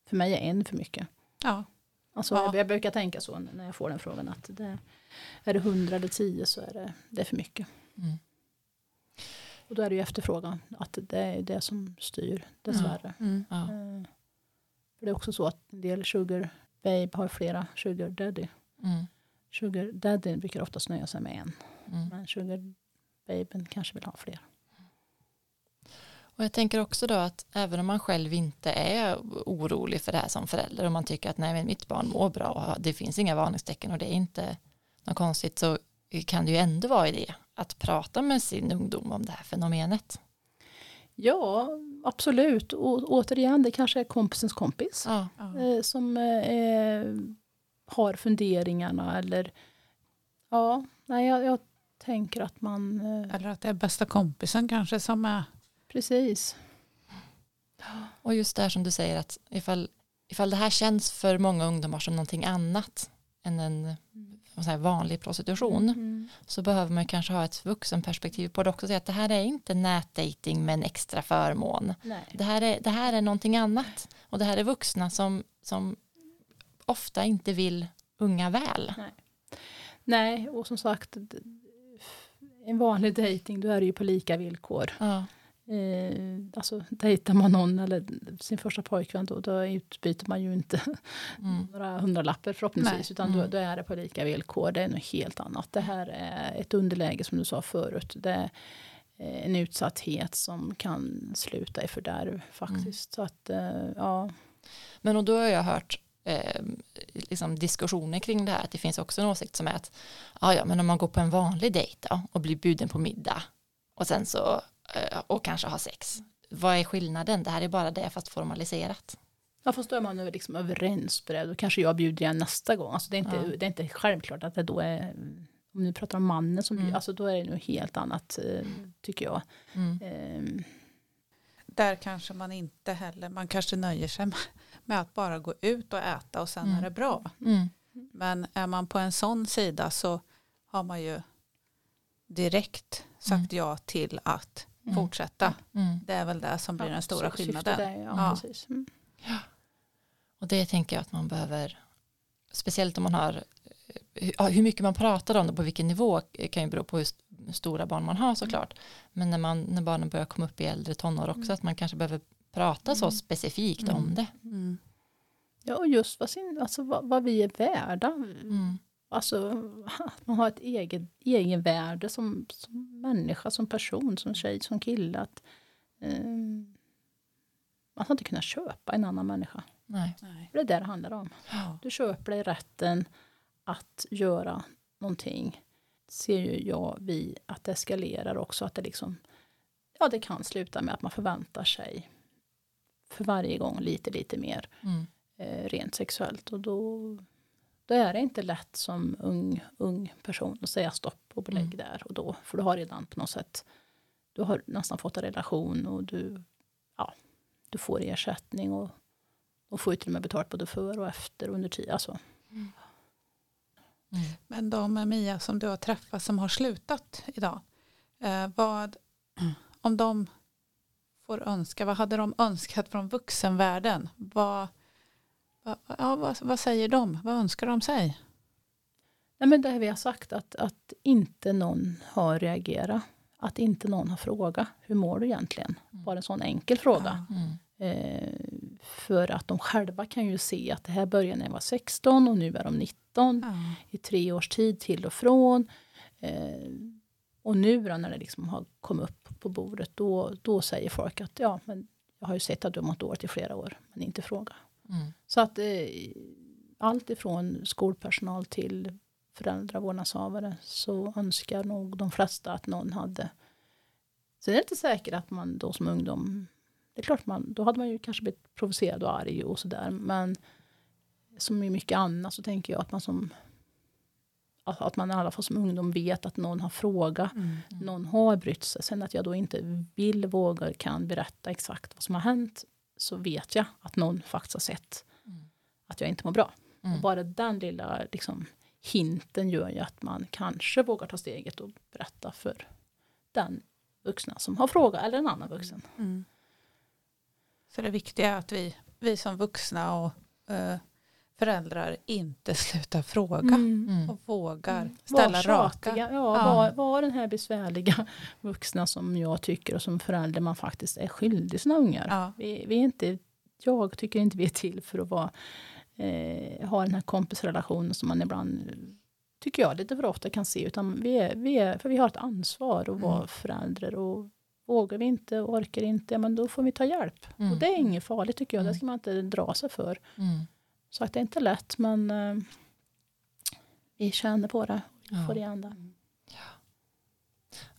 För 0.08 0.16
mig 0.16 0.32
är 0.32 0.38
en 0.38 0.64
för 0.64 0.76
mycket. 0.76 1.08
Ja. 1.42 1.64
Alltså, 2.12 2.34
ja. 2.34 2.44
jag, 2.44 2.54
jag 2.54 2.66
brukar 2.66 2.90
tänka 2.90 3.20
så 3.20 3.38
när 3.38 3.64
jag 3.64 3.74
får 3.74 3.90
den 3.90 3.98
frågan. 3.98 4.28
att 4.28 4.44
det 4.48 4.78
är 5.44 5.54
det 5.54 5.60
100 5.60 5.96
eller 5.96 6.08
10 6.08 6.46
så 6.46 6.60
är 6.60 6.72
det, 6.72 6.92
det 7.08 7.20
är 7.20 7.24
för 7.24 7.36
mycket. 7.36 7.66
Mm. 7.98 8.18
Och 9.68 9.74
då 9.74 9.82
är 9.82 9.90
det 9.90 9.94
ju 9.94 10.00
efterfrågan, 10.00 10.62
att 10.78 10.98
det 11.02 11.18
är 11.18 11.42
det 11.42 11.60
som 11.60 11.96
styr 11.98 12.46
dessvärre. 12.62 13.14
Mm. 13.20 13.44
Ja. 13.50 13.70
Mm. 13.70 14.06
För 14.98 15.06
det 15.06 15.10
är 15.10 15.16
också 15.16 15.32
så 15.32 15.46
att 15.46 15.72
en 15.72 15.80
del 15.80 16.04
sugar 16.04 16.50
babe 16.82 17.10
har 17.12 17.28
flera 17.28 17.66
sugar 17.76 18.08
daddy. 18.08 18.46
Mm. 18.82 19.06
Sugar 19.52 19.92
daddy 19.92 20.36
brukar 20.36 20.62
oftast 20.62 20.88
nöja 20.88 21.06
sig 21.06 21.20
med 21.20 21.32
en. 21.32 21.52
Mm. 21.94 22.08
Men 22.08 22.26
sugar 22.26 22.74
babyn 23.26 23.66
kanske 23.66 23.94
vill 23.94 24.04
ha 24.04 24.16
fler. 24.16 24.38
Och 26.40 26.44
jag 26.44 26.52
tänker 26.52 26.80
också 26.80 27.06
då 27.06 27.14
att 27.14 27.46
även 27.52 27.80
om 27.80 27.86
man 27.86 27.98
själv 27.98 28.32
inte 28.32 28.70
är 28.70 29.16
orolig 29.46 30.00
för 30.00 30.12
det 30.12 30.18
här 30.18 30.28
som 30.28 30.46
förälder 30.46 30.84
och 30.86 30.92
man 30.92 31.04
tycker 31.04 31.30
att 31.30 31.38
nej 31.38 31.52
men 31.52 31.66
mitt 31.66 31.88
barn 31.88 32.08
mår 32.08 32.30
bra 32.30 32.48
och 32.76 32.82
det 32.82 32.92
finns 32.92 33.18
inga 33.18 33.34
varningstecken 33.34 33.90
och 33.90 33.98
det 33.98 34.04
är 34.04 34.14
inte 34.14 34.56
något 35.04 35.16
konstigt 35.16 35.58
så 35.58 35.78
kan 36.26 36.44
det 36.44 36.50
ju 36.50 36.56
ändå 36.56 36.88
vara 36.88 37.08
idé 37.08 37.34
att 37.54 37.78
prata 37.78 38.22
med 38.22 38.42
sin 38.42 38.72
ungdom 38.72 39.12
om 39.12 39.26
det 39.26 39.32
här 39.32 39.44
fenomenet. 39.44 40.20
Ja, 41.14 41.68
absolut. 42.04 42.72
Och 42.72 43.12
återigen, 43.12 43.62
det 43.62 43.70
kanske 43.70 44.00
är 44.00 44.04
kompisens 44.04 44.52
kompis 44.52 45.06
ja. 45.08 45.28
eh, 45.38 45.82
som 45.82 46.16
eh, 46.16 47.04
har 47.86 48.14
funderingarna 48.14 49.18
eller 49.18 49.52
ja, 50.50 50.84
nej, 51.06 51.26
jag, 51.26 51.44
jag 51.44 51.58
tänker 51.98 52.40
att 52.40 52.60
man... 52.60 53.00
Eh, 53.00 53.34
eller 53.34 53.48
att 53.48 53.60
det 53.60 53.68
är 53.68 53.72
bästa 53.72 54.04
kompisen 54.04 54.68
kanske 54.68 55.00
som 55.00 55.24
är... 55.24 55.44
Precis. 55.92 56.56
Och 58.22 58.34
just 58.34 58.56
det 58.56 58.62
här 58.62 58.68
som 58.68 58.82
du 58.82 58.90
säger 58.90 59.18
att 59.18 59.38
ifall, 59.50 59.88
ifall 60.28 60.50
det 60.50 60.56
här 60.56 60.70
känns 60.70 61.12
för 61.12 61.38
många 61.38 61.64
ungdomar 61.64 61.98
som 61.98 62.16
någonting 62.16 62.44
annat 62.44 63.10
än 63.42 63.60
en 63.60 63.96
vanlig 64.78 65.20
prostitution 65.20 65.88
mm. 65.88 66.28
så 66.46 66.62
behöver 66.62 66.92
man 66.92 67.06
kanske 67.06 67.32
ha 67.32 67.44
ett 67.44 67.66
vuxenperspektiv 67.66 68.48
på 68.48 68.62
det 68.62 68.70
också. 68.70 68.86
Säga 68.86 68.96
att 68.96 69.06
det 69.06 69.12
här 69.12 69.30
är 69.30 69.42
inte 69.42 69.74
nätdating 69.74 70.64
med 70.64 70.72
en 70.72 70.82
extra 70.82 71.22
förmån. 71.22 71.94
Det 72.32 72.44
här, 72.44 72.62
är, 72.62 72.80
det 72.80 72.90
här 72.90 73.12
är 73.12 73.22
någonting 73.22 73.56
annat. 73.56 74.14
Och 74.20 74.38
det 74.38 74.44
här 74.44 74.56
är 74.56 74.64
vuxna 74.64 75.10
som, 75.10 75.44
som 75.62 75.96
ofta 76.86 77.24
inte 77.24 77.52
vill 77.52 77.86
unga 78.18 78.50
väl. 78.50 78.92
Nej. 78.96 79.14
Nej, 80.04 80.48
och 80.48 80.66
som 80.66 80.78
sagt 80.78 81.16
en 82.66 82.78
vanlig 82.78 83.14
dejting 83.14 83.60
då 83.60 83.68
är 83.68 83.80
det 83.80 83.86
ju 83.86 83.92
på 83.92 84.04
lika 84.04 84.36
villkor. 84.36 84.90
Ja. 84.98 85.24
Eh, 85.70 86.38
alltså 86.54 86.84
dejtar 86.90 87.34
man 87.34 87.52
någon 87.52 87.78
eller 87.78 88.04
sin 88.40 88.58
första 88.58 88.82
pojkvän 88.82 89.26
då, 89.26 89.40
då 89.40 89.66
utbyter 89.66 90.28
man 90.28 90.42
ju 90.42 90.52
inte 90.52 90.80
mm. 91.38 91.66
några 91.72 91.98
hundralappar 91.98 92.52
förhoppningsvis 92.52 93.10
Nej. 93.10 93.12
utan 93.12 93.28
mm. 93.28 93.40
då, 93.40 93.46
då, 93.46 93.58
är 93.58 93.76
det 93.76 93.82
på 93.82 93.94
lika 93.94 94.24
villkor. 94.24 94.72
Det 94.72 94.82
är 94.82 94.88
något 94.88 95.04
helt 95.04 95.40
annat. 95.40 95.68
Det 95.70 95.80
här 95.80 96.06
är 96.06 96.60
ett 96.60 96.74
underläge 96.74 97.24
som 97.24 97.38
du 97.38 97.44
sa 97.44 97.62
förut. 97.62 98.12
Det 98.16 98.30
är 98.30 98.50
en 99.18 99.56
utsatthet 99.56 100.34
som 100.34 100.74
kan 100.74 101.32
sluta 101.34 101.82
i 101.82 101.88
fördärv 101.88 102.42
faktiskt. 102.52 103.18
Mm. 103.18 103.28
Så 103.28 103.34
att, 103.34 103.50
eh, 103.50 103.90
ja. 103.96 104.30
Men 105.00 105.16
och 105.16 105.24
då 105.24 105.36
har 105.36 105.48
jag 105.48 105.62
hört 105.62 106.00
eh, 106.24 106.62
liksom 107.12 107.58
diskussioner 107.58 108.18
kring 108.18 108.44
det 108.44 108.52
här. 108.52 108.64
Att 108.64 108.70
det 108.70 108.78
finns 108.78 108.98
också 108.98 109.20
en 109.20 109.26
åsikt 109.26 109.56
som 109.56 109.66
är 109.66 109.72
att 109.72 109.92
ja, 110.40 110.54
ja, 110.54 110.64
men 110.64 110.80
om 110.80 110.86
man 110.86 110.98
går 110.98 111.08
på 111.08 111.20
en 111.20 111.30
vanlig 111.30 111.72
dejt 111.72 112.08
då, 112.10 112.20
och 112.32 112.40
blir 112.40 112.56
bjuden 112.56 112.88
på 112.88 112.98
middag 112.98 113.42
och 113.94 114.06
sen 114.06 114.26
så 114.26 114.54
eh, 114.54 114.60
och 115.26 115.44
kanske 115.44 115.66
har 115.66 115.78
sex. 115.78 116.18
Vad 116.50 116.76
är 116.76 116.84
skillnaden? 116.84 117.42
Det 117.42 117.50
här 117.50 117.62
är 117.62 117.68
bara 117.68 117.90
det 117.90 118.10
fast 118.10 118.28
formaliserat. 118.28 119.16
Ja 119.62 119.72
fast 119.72 119.90
då 119.90 119.96
är 119.96 120.00
man 120.00 120.16
nu 120.16 120.30
liksom 120.30 120.56
överens 120.56 121.20
på 121.20 121.32
det. 121.32 121.44
Då 121.44 121.54
kanske 121.54 121.80
jag 121.80 121.96
bjuder 121.96 122.22
igen 122.22 122.38
nästa 122.38 122.76
gång. 122.76 122.94
Alltså 122.94 123.10
det, 123.10 123.16
är 123.16 123.18
inte, 123.18 123.36
ja. 123.36 123.56
det 123.56 123.66
är 123.66 123.68
inte 123.68 123.88
självklart 123.88 124.44
att 124.44 124.54
det 124.54 124.62
då 124.62 124.80
är 124.80 125.14
om 125.74 125.84
ni 125.84 125.92
pratar 125.92 126.18
om 126.18 126.24
mannen 126.24 126.62
som 126.62 126.78
mm. 126.78 126.94
alltså 126.94 127.12
då 127.12 127.26
är 127.26 127.44
det 127.44 127.50
nog 127.50 127.60
helt 127.60 127.96
annat 127.96 128.38
eh, 128.44 128.66
tycker 129.00 129.24
jag. 129.24 129.42
Mm. 129.72 129.98
Eh. 130.02 130.64
Där 131.66 131.94
kanske 131.94 132.34
man 132.34 132.52
inte 132.52 132.92
heller, 132.92 133.28
man 133.28 133.48
kanske 133.48 133.76
nöjer 133.76 134.08
sig 134.08 134.26
med, 134.26 134.38
med 134.84 135.00
att 135.00 135.14
bara 135.14 135.38
gå 135.38 135.54
ut 135.62 135.92
och 135.92 135.98
äta 135.98 136.40
och 136.40 136.48
sen 136.48 136.66
mm. 136.66 136.78
är 136.78 136.82
det 136.82 136.90
bra. 136.90 137.30
Mm. 137.46 137.68
Men 138.12 138.46
är 138.52 138.66
man 138.66 138.86
på 138.86 138.98
en 138.98 139.12
sån 139.12 139.46
sida 139.46 139.90
så 139.90 140.20
har 140.66 140.82
man 140.82 141.02
ju 141.02 141.20
direkt 142.26 143.04
sagt 143.18 143.52
mm. 143.52 143.66
ja 143.66 143.76
till 143.76 144.20
att. 144.22 144.66
Fortsätta. 144.94 145.54
Det 146.06 146.12
är 146.12 146.24
väl 146.24 146.40
det 146.40 146.58
som 146.58 146.76
blir 146.76 146.86
ja, 146.86 146.92
den 146.92 147.02
stora 147.02 147.30
skillnaden. 147.30 147.78
Det, 147.78 148.02
ja, 148.02 148.36
ja. 148.42 148.84
ja. 149.16 149.38
Och 150.40 150.48
det 150.48 150.66
tänker 150.66 150.96
jag 150.96 151.00
att 151.00 151.12
man 151.12 151.28
behöver, 151.28 151.78
speciellt 152.52 152.98
om 152.98 153.04
man 153.04 153.14
har 153.14 153.44
hur 154.50 154.62
mycket 154.62 154.82
man 154.82 154.94
pratar 154.94 155.34
om 155.34 155.46
det 155.46 155.52
på 155.52 155.62
vilken 155.62 155.88
nivå 155.88 156.20
kan 156.50 156.62
ju 156.62 156.68
bero 156.68 156.84
på 156.84 156.98
hur 156.98 157.06
stora 157.52 157.86
barn 157.86 158.04
man 158.04 158.16
har 158.16 158.34
såklart. 158.34 158.74
Men 159.12 159.30
när, 159.30 159.38
man, 159.38 159.62
när 159.62 159.82
barnen 159.82 160.08
börjar 160.08 160.26
komma 160.26 160.46
upp 160.46 160.60
i 160.60 160.64
äldre 160.64 160.94
tonår 160.94 161.28
också 161.28 161.42
mm. 161.42 161.54
att 161.54 161.62
man 161.62 161.74
kanske 161.74 161.96
behöver 161.96 162.20
prata 162.52 162.94
så 162.94 163.04
mm. 163.04 163.12
specifikt 163.12 163.82
mm. 163.82 163.96
om 163.96 164.14
det. 164.14 164.26
Mm. 164.44 164.78
Ja 165.62 165.76
och 165.76 165.88
just 165.88 166.20
vad, 166.20 166.30
sin, 166.30 166.58
alltså, 166.62 166.82
vad, 166.82 167.08
vad 167.08 167.24
vi 167.24 167.42
är 167.42 167.50
värda. 167.58 168.12
Alltså 169.12 169.70
man 170.24 170.36
har 170.36 170.48
ett 170.48 170.60
eget 170.60 171.02
egenvärde 171.20 172.08
som, 172.08 172.46
som 172.50 173.00
människa, 173.00 173.50
som 173.50 173.66
person, 173.66 174.16
som 174.16 174.34
tjej, 174.34 174.60
som 174.60 174.80
kille. 174.80 175.18
Att, 175.18 175.42
um, 176.00 176.76
man 177.96 178.04
ska 178.04 178.12
inte 178.12 178.24
kunna 178.24 178.40
köpa 178.40 178.92
en 178.92 179.04
annan 179.04 179.26
människa. 179.26 179.62
Nej. 179.86 180.16
Det 180.52 180.58
är 180.58 180.64
det 180.64 180.78
det 180.78 180.84
handlar 180.84 181.12
om. 181.12 181.28
Ja. 181.52 181.78
Du 181.82 181.90
köper 181.90 182.32
dig 182.32 182.42
rätten 182.42 183.04
att 183.64 184.06
göra 184.10 184.64
någonting 184.98 185.60
ser 186.08 186.38
ju 186.38 186.68
jag 186.68 186.98
vi 187.00 187.36
att 187.46 187.64
det 187.64 187.72
eskalerar 187.72 188.36
också. 188.36 188.64
Att 188.64 188.74
det 188.74 188.82
liksom, 188.82 189.16
ja 189.98 190.08
det 190.08 190.20
kan 190.20 190.44
sluta 190.44 190.82
med 190.82 190.94
att 190.94 191.02
man 191.02 191.10
förväntar 191.10 191.64
sig 191.64 192.10
för 193.10 193.24
varje 193.24 193.58
gång 193.58 193.80
lite, 193.80 194.10
lite 194.10 194.38
mer 194.38 194.68
mm. 194.82 195.06
eh, 195.36 195.68
rent 195.68 195.94
sexuellt. 195.94 196.52
Och 196.52 196.60
då, 196.60 196.98
då 197.90 197.96
är 197.96 198.12
det 198.12 198.18
inte 198.18 198.42
lätt 198.42 198.76
som 198.76 199.16
ung, 199.18 199.64
ung 199.78 200.14
person 200.22 200.58
att 200.62 200.70
säga 200.70 200.90
stopp 200.90 201.32
och 201.34 201.42
belägg 201.42 201.64
mm. 201.64 201.76
där 201.76 202.02
och 202.04 202.14
då. 202.14 202.36
För 202.42 202.56
du 202.56 202.62
har 202.62 202.76
redan 202.76 203.06
på 203.06 203.20
något 203.20 203.30
sätt, 203.30 203.64
du 204.32 204.42
har 204.42 204.62
nästan 204.66 204.98
fått 204.98 205.16
en 205.16 205.22
relation 205.22 205.86
och 205.86 206.04
du, 206.04 206.42
ja, 206.96 207.14
du 207.70 207.78
får 207.78 208.00
ersättning 208.02 208.72
och, 208.72 208.90
och 209.68 209.80
får 209.80 209.94
till 209.94 210.08
och 210.08 210.12
med 210.12 210.22
betalt 210.22 210.48
både 210.48 210.66
för 210.66 210.98
och 210.98 211.08
efter 211.08 211.48
under 211.48 211.68
tid. 211.68 211.90
Alltså. 211.90 212.18
Mm. 212.50 212.72
Mm. 214.12 214.24
Men 214.46 214.70
de 214.70 215.08
Mia 215.08 215.38
som 215.38 215.58
du 215.58 215.66
har 215.66 215.76
träffat 215.76 216.22
som 216.22 216.38
har 216.38 216.48
slutat 216.48 217.22
idag. 217.26 217.60
Eh, 218.18 218.50
vad, 218.56 218.96
om 219.80 219.96
de 219.96 220.26
får 221.26 221.48
önska, 221.48 221.84
vad 221.84 221.96
hade 221.96 222.16
de 222.16 222.34
önskat 222.38 222.88
från 222.88 223.08
vuxenvärlden? 223.08 224.08
Vad, 224.16 224.68
ja, 225.98 226.16
vad, 226.16 226.38
vad 226.42 226.58
säger 226.58 226.88
de? 226.88 227.18
Vad 227.24 227.34
önskar 227.34 227.66
de 227.66 227.80
sig? 227.80 228.18
Nej, 229.38 229.48
men 229.48 229.62
det 229.62 229.78
vi 229.78 229.88
har 229.88 229.96
sagt 229.96 230.32
att, 230.32 230.54
att 230.54 230.92
inte 231.02 231.52
någon 231.52 231.96
har 232.04 232.38
reagerat. 232.38 233.02
Att 233.38 233.58
inte 233.58 233.88
någon 233.88 234.08
har 234.08 234.16
frågat. 234.16 234.68
Hur 234.80 234.94
mår 234.94 235.18
du 235.18 235.26
egentligen? 235.26 235.74
Mm. 235.92 236.04
Bara 236.04 236.16
en 236.16 236.22
sån 236.22 236.42
enkel 236.42 236.78
fråga. 236.78 237.26
Mm. 237.30 237.58
Eh, 237.80 238.34
för 238.82 239.30
att 239.30 239.48
de 239.48 239.58
själva 239.58 240.06
kan 240.06 240.26
ju 240.26 240.38
se 240.38 240.72
att 240.72 240.84
det 240.84 240.92
här 240.92 241.06
började 241.06 241.38
när 241.38 241.46
jag 241.46 241.52
var 241.52 241.60
16 241.60 242.28
och 242.28 242.38
nu 242.38 242.56
är 242.56 242.64
de 242.64 242.74
19 242.74 243.44
mm. 243.44 243.54
i 243.90 243.98
tre 243.98 244.32
års 244.32 244.48
tid 244.48 244.80
till 244.80 245.06
och 245.06 245.12
från. 245.12 245.68
Eh, 246.20 246.70
och 247.42 247.56
nu 247.56 247.88
då, 247.88 247.96
när 247.96 248.10
det 248.10 248.18
liksom 248.18 248.48
har 248.48 248.64
kommit 248.80 249.04
upp 249.04 249.28
på 249.40 249.48
bordet 249.48 249.90
då, 249.94 250.32
då 250.42 250.60
säger 250.60 250.90
folk 250.90 251.20
att 251.20 251.38
ja, 251.38 251.60
men 251.64 251.86
jag 252.18 252.26
har 252.26 252.34
ju 252.34 252.40
sett 252.40 252.64
att 252.64 252.74
du 252.74 252.80
har 252.80 252.86
mått 252.86 252.98
dåligt 252.98 253.24
i 253.24 253.28
flera 253.28 253.56
år 253.56 253.78
men 253.92 254.02
inte 254.02 254.22
fråga. 254.22 254.52
Mm. 254.90 255.12
Så 255.26 255.40
att 255.40 255.58
eh, 255.58 255.66
allt 256.78 257.10
ifrån 257.10 257.66
skolpersonal 257.66 258.44
till 258.44 258.98
föräldrar, 259.34 259.80
vårdnadshavare 259.80 260.56
så 260.62 261.12
önskar 261.16 261.64
nog 261.64 261.96
de 261.96 262.10
flesta 262.10 262.52
att 262.52 262.66
någon 262.66 262.92
hade 262.92 263.30
Sen 264.38 264.54
är 264.54 264.56
det 264.56 264.62
inte 264.62 264.76
säkert 264.76 265.14
att 265.14 265.30
man 265.30 265.58
då 265.58 265.72
som 265.72 265.88
ungdom 265.88 266.46
det 266.94 267.00
är 267.00 267.02
klart, 267.02 267.26
man, 267.26 267.52
då 267.52 267.64
hade 267.64 267.78
man 267.78 267.88
ju 267.88 267.98
kanske 267.98 268.22
blivit 268.22 268.54
provocerad 268.54 269.02
och 269.02 269.18
arg 269.20 269.44
och 269.44 269.58
sådär. 269.58 269.90
Men 269.90 270.36
som 271.38 271.62
i 271.62 271.70
mycket 271.70 271.98
annat 271.98 272.34
så 272.34 272.42
tänker 272.42 272.72
jag 272.72 272.80
att 272.80 272.92
man 272.92 273.00
som 273.00 273.30
att 274.64 274.96
man 274.96 275.10
i 275.10 275.14
alla 275.14 275.30
fall 275.30 275.44
som 275.44 275.56
ungdom 275.56 275.90
vet 275.90 276.26
att 276.26 276.36
någon 276.36 276.60
har 276.60 276.68
frågat, 276.68 277.32
mm. 277.32 277.56
någon 277.68 278.04
har 278.04 278.36
brytt 278.36 278.64
sig. 278.64 278.82
Sen 278.82 279.02
att 279.02 279.14
jag 279.14 279.24
då 279.24 279.34
inte 279.34 279.84
vill, 279.94 280.26
vågar, 280.26 280.72
kan 280.72 281.06
berätta 281.08 281.50
exakt 281.50 281.94
vad 281.94 282.02
som 282.02 282.14
har 282.14 282.22
hänt, 282.22 282.64
så 283.02 283.16
vet 283.16 283.54
jag 283.54 283.64
att 283.80 283.96
någon 283.96 284.22
faktiskt 284.22 284.54
har 284.54 284.60
sett 284.60 285.04
mm. 285.26 285.50
att 285.86 286.00
jag 286.00 286.10
inte 286.10 286.26
mår 286.26 286.32
bra. 286.32 286.52
Mm. 286.82 286.96
Och 286.96 287.02
bara 287.02 287.22
den 287.22 287.58
lilla 287.58 288.06
liksom, 288.12 288.46
hinten 288.80 289.50
gör 289.50 289.68
ju 289.68 289.78
att 289.78 290.02
man 290.02 290.26
kanske 290.30 290.82
vågar 290.82 291.06
ta 291.06 291.16
steget 291.16 291.60
och 291.60 291.70
berätta 291.92 292.32
för 292.32 292.68
den 293.32 293.62
vuxna 294.02 294.38
som 294.38 294.56
har 294.56 294.68
frågat, 294.68 295.04
eller 295.04 295.18
en 295.18 295.26
annan 295.26 295.48
vuxen. 295.48 295.82
Mm. 295.98 296.24
Så 297.68 297.82
det 297.82 297.90
viktiga 297.90 298.30
är 298.30 298.38
att 298.38 298.52
vi, 298.52 298.76
vi 298.98 299.16
som 299.16 299.36
vuxna 299.36 299.94
och 299.94 300.12
uh, 300.50 300.76
föräldrar 301.40 301.96
inte 302.06 302.54
slutar 302.54 303.02
fråga 303.02 303.54
mm. 303.54 303.88
mm. 303.88 304.10
och 304.10 304.20
vågar 304.24 304.82
mm. 304.82 304.96
ställa 305.04 305.38
var 305.38 305.42
raka. 305.42 305.96
Ja, 305.96 306.08
ja. 306.12 306.22
Var, 306.22 306.72
var 306.72 307.02
den 307.02 307.10
här 307.10 307.26
besvärliga 307.26 308.06
vuxna 308.40 308.86
som 308.86 309.16
jag 309.16 309.42
tycker 309.42 309.74
och 309.74 309.82
som 309.82 310.00
förälder 310.00 310.40
man 310.40 310.56
faktiskt 310.56 310.96
är 310.96 311.08
skyldig 311.08 311.60
sina 311.60 311.76
ungar. 311.76 312.06
Ja. 312.10 312.32
Vi, 312.36 312.64
vi, 312.68 312.74
är 312.74 312.80
inte, 312.80 313.18
jag 313.62 313.98
tycker 313.98 314.18
inte 314.18 314.36
vi 314.36 314.44
är 314.44 314.48
till 314.48 314.80
för 314.80 314.98
att 314.98 315.08
vara, 315.08 315.30
eh, 315.96 316.68
ha 316.68 316.82
den 316.82 316.94
här 316.94 317.02
kompisrelationen 317.02 317.94
som 317.94 318.08
man 318.08 318.22
ibland 318.22 318.70
tycker 319.42 319.62
jag 319.62 319.76
lite 319.76 319.96
för 319.96 320.04
ofta 320.04 320.30
kan 320.30 320.44
se. 320.44 320.66
Utan 320.66 321.00
vi 321.02 321.18
är, 321.18 321.36
vi 321.36 321.58
är, 321.58 321.78
för 321.78 321.88
vi 321.88 321.96
har 321.96 322.06
ett 322.08 322.16
ansvar 322.16 322.80
att 322.80 323.00
vara 323.00 323.16
mm. 323.16 323.28
förälder 323.28 323.94
och 323.94 324.28
Vågar 324.66 324.98
vi 324.98 325.04
inte 325.04 325.40
och 325.40 325.54
orkar 325.54 325.82
inte, 325.82 326.18
men 326.18 326.34
då 326.34 326.48
får 326.48 326.62
vi 326.62 326.72
ta 326.72 326.84
hjälp. 326.84 327.26
Mm. 327.38 327.52
Och 327.52 327.58
det 327.58 327.66
är 327.66 327.76
inget 327.76 328.04
farligt 328.04 328.36
tycker 328.36 328.56
jag, 328.56 328.64
det 328.64 328.68
mm. 328.68 328.74
ska 328.74 328.86
man 328.86 328.94
inte 328.94 329.22
dra 329.22 329.54
sig 329.54 329.68
för. 329.68 329.98
Mm. 330.18 330.46
Så 330.90 331.04
att 331.04 331.12
det 331.12 331.18
är 331.18 331.22
inte 331.22 331.40
lätt, 331.40 331.78
men 331.78 332.10
uh, 332.10 332.42
vi 333.96 334.12
känner 334.12 334.48
på 334.48 334.64
det. 334.66 334.82
Vi 335.10 335.16
ja. 335.16 335.26
får 335.26 335.36
igen 335.36 335.60
det. 335.60 335.76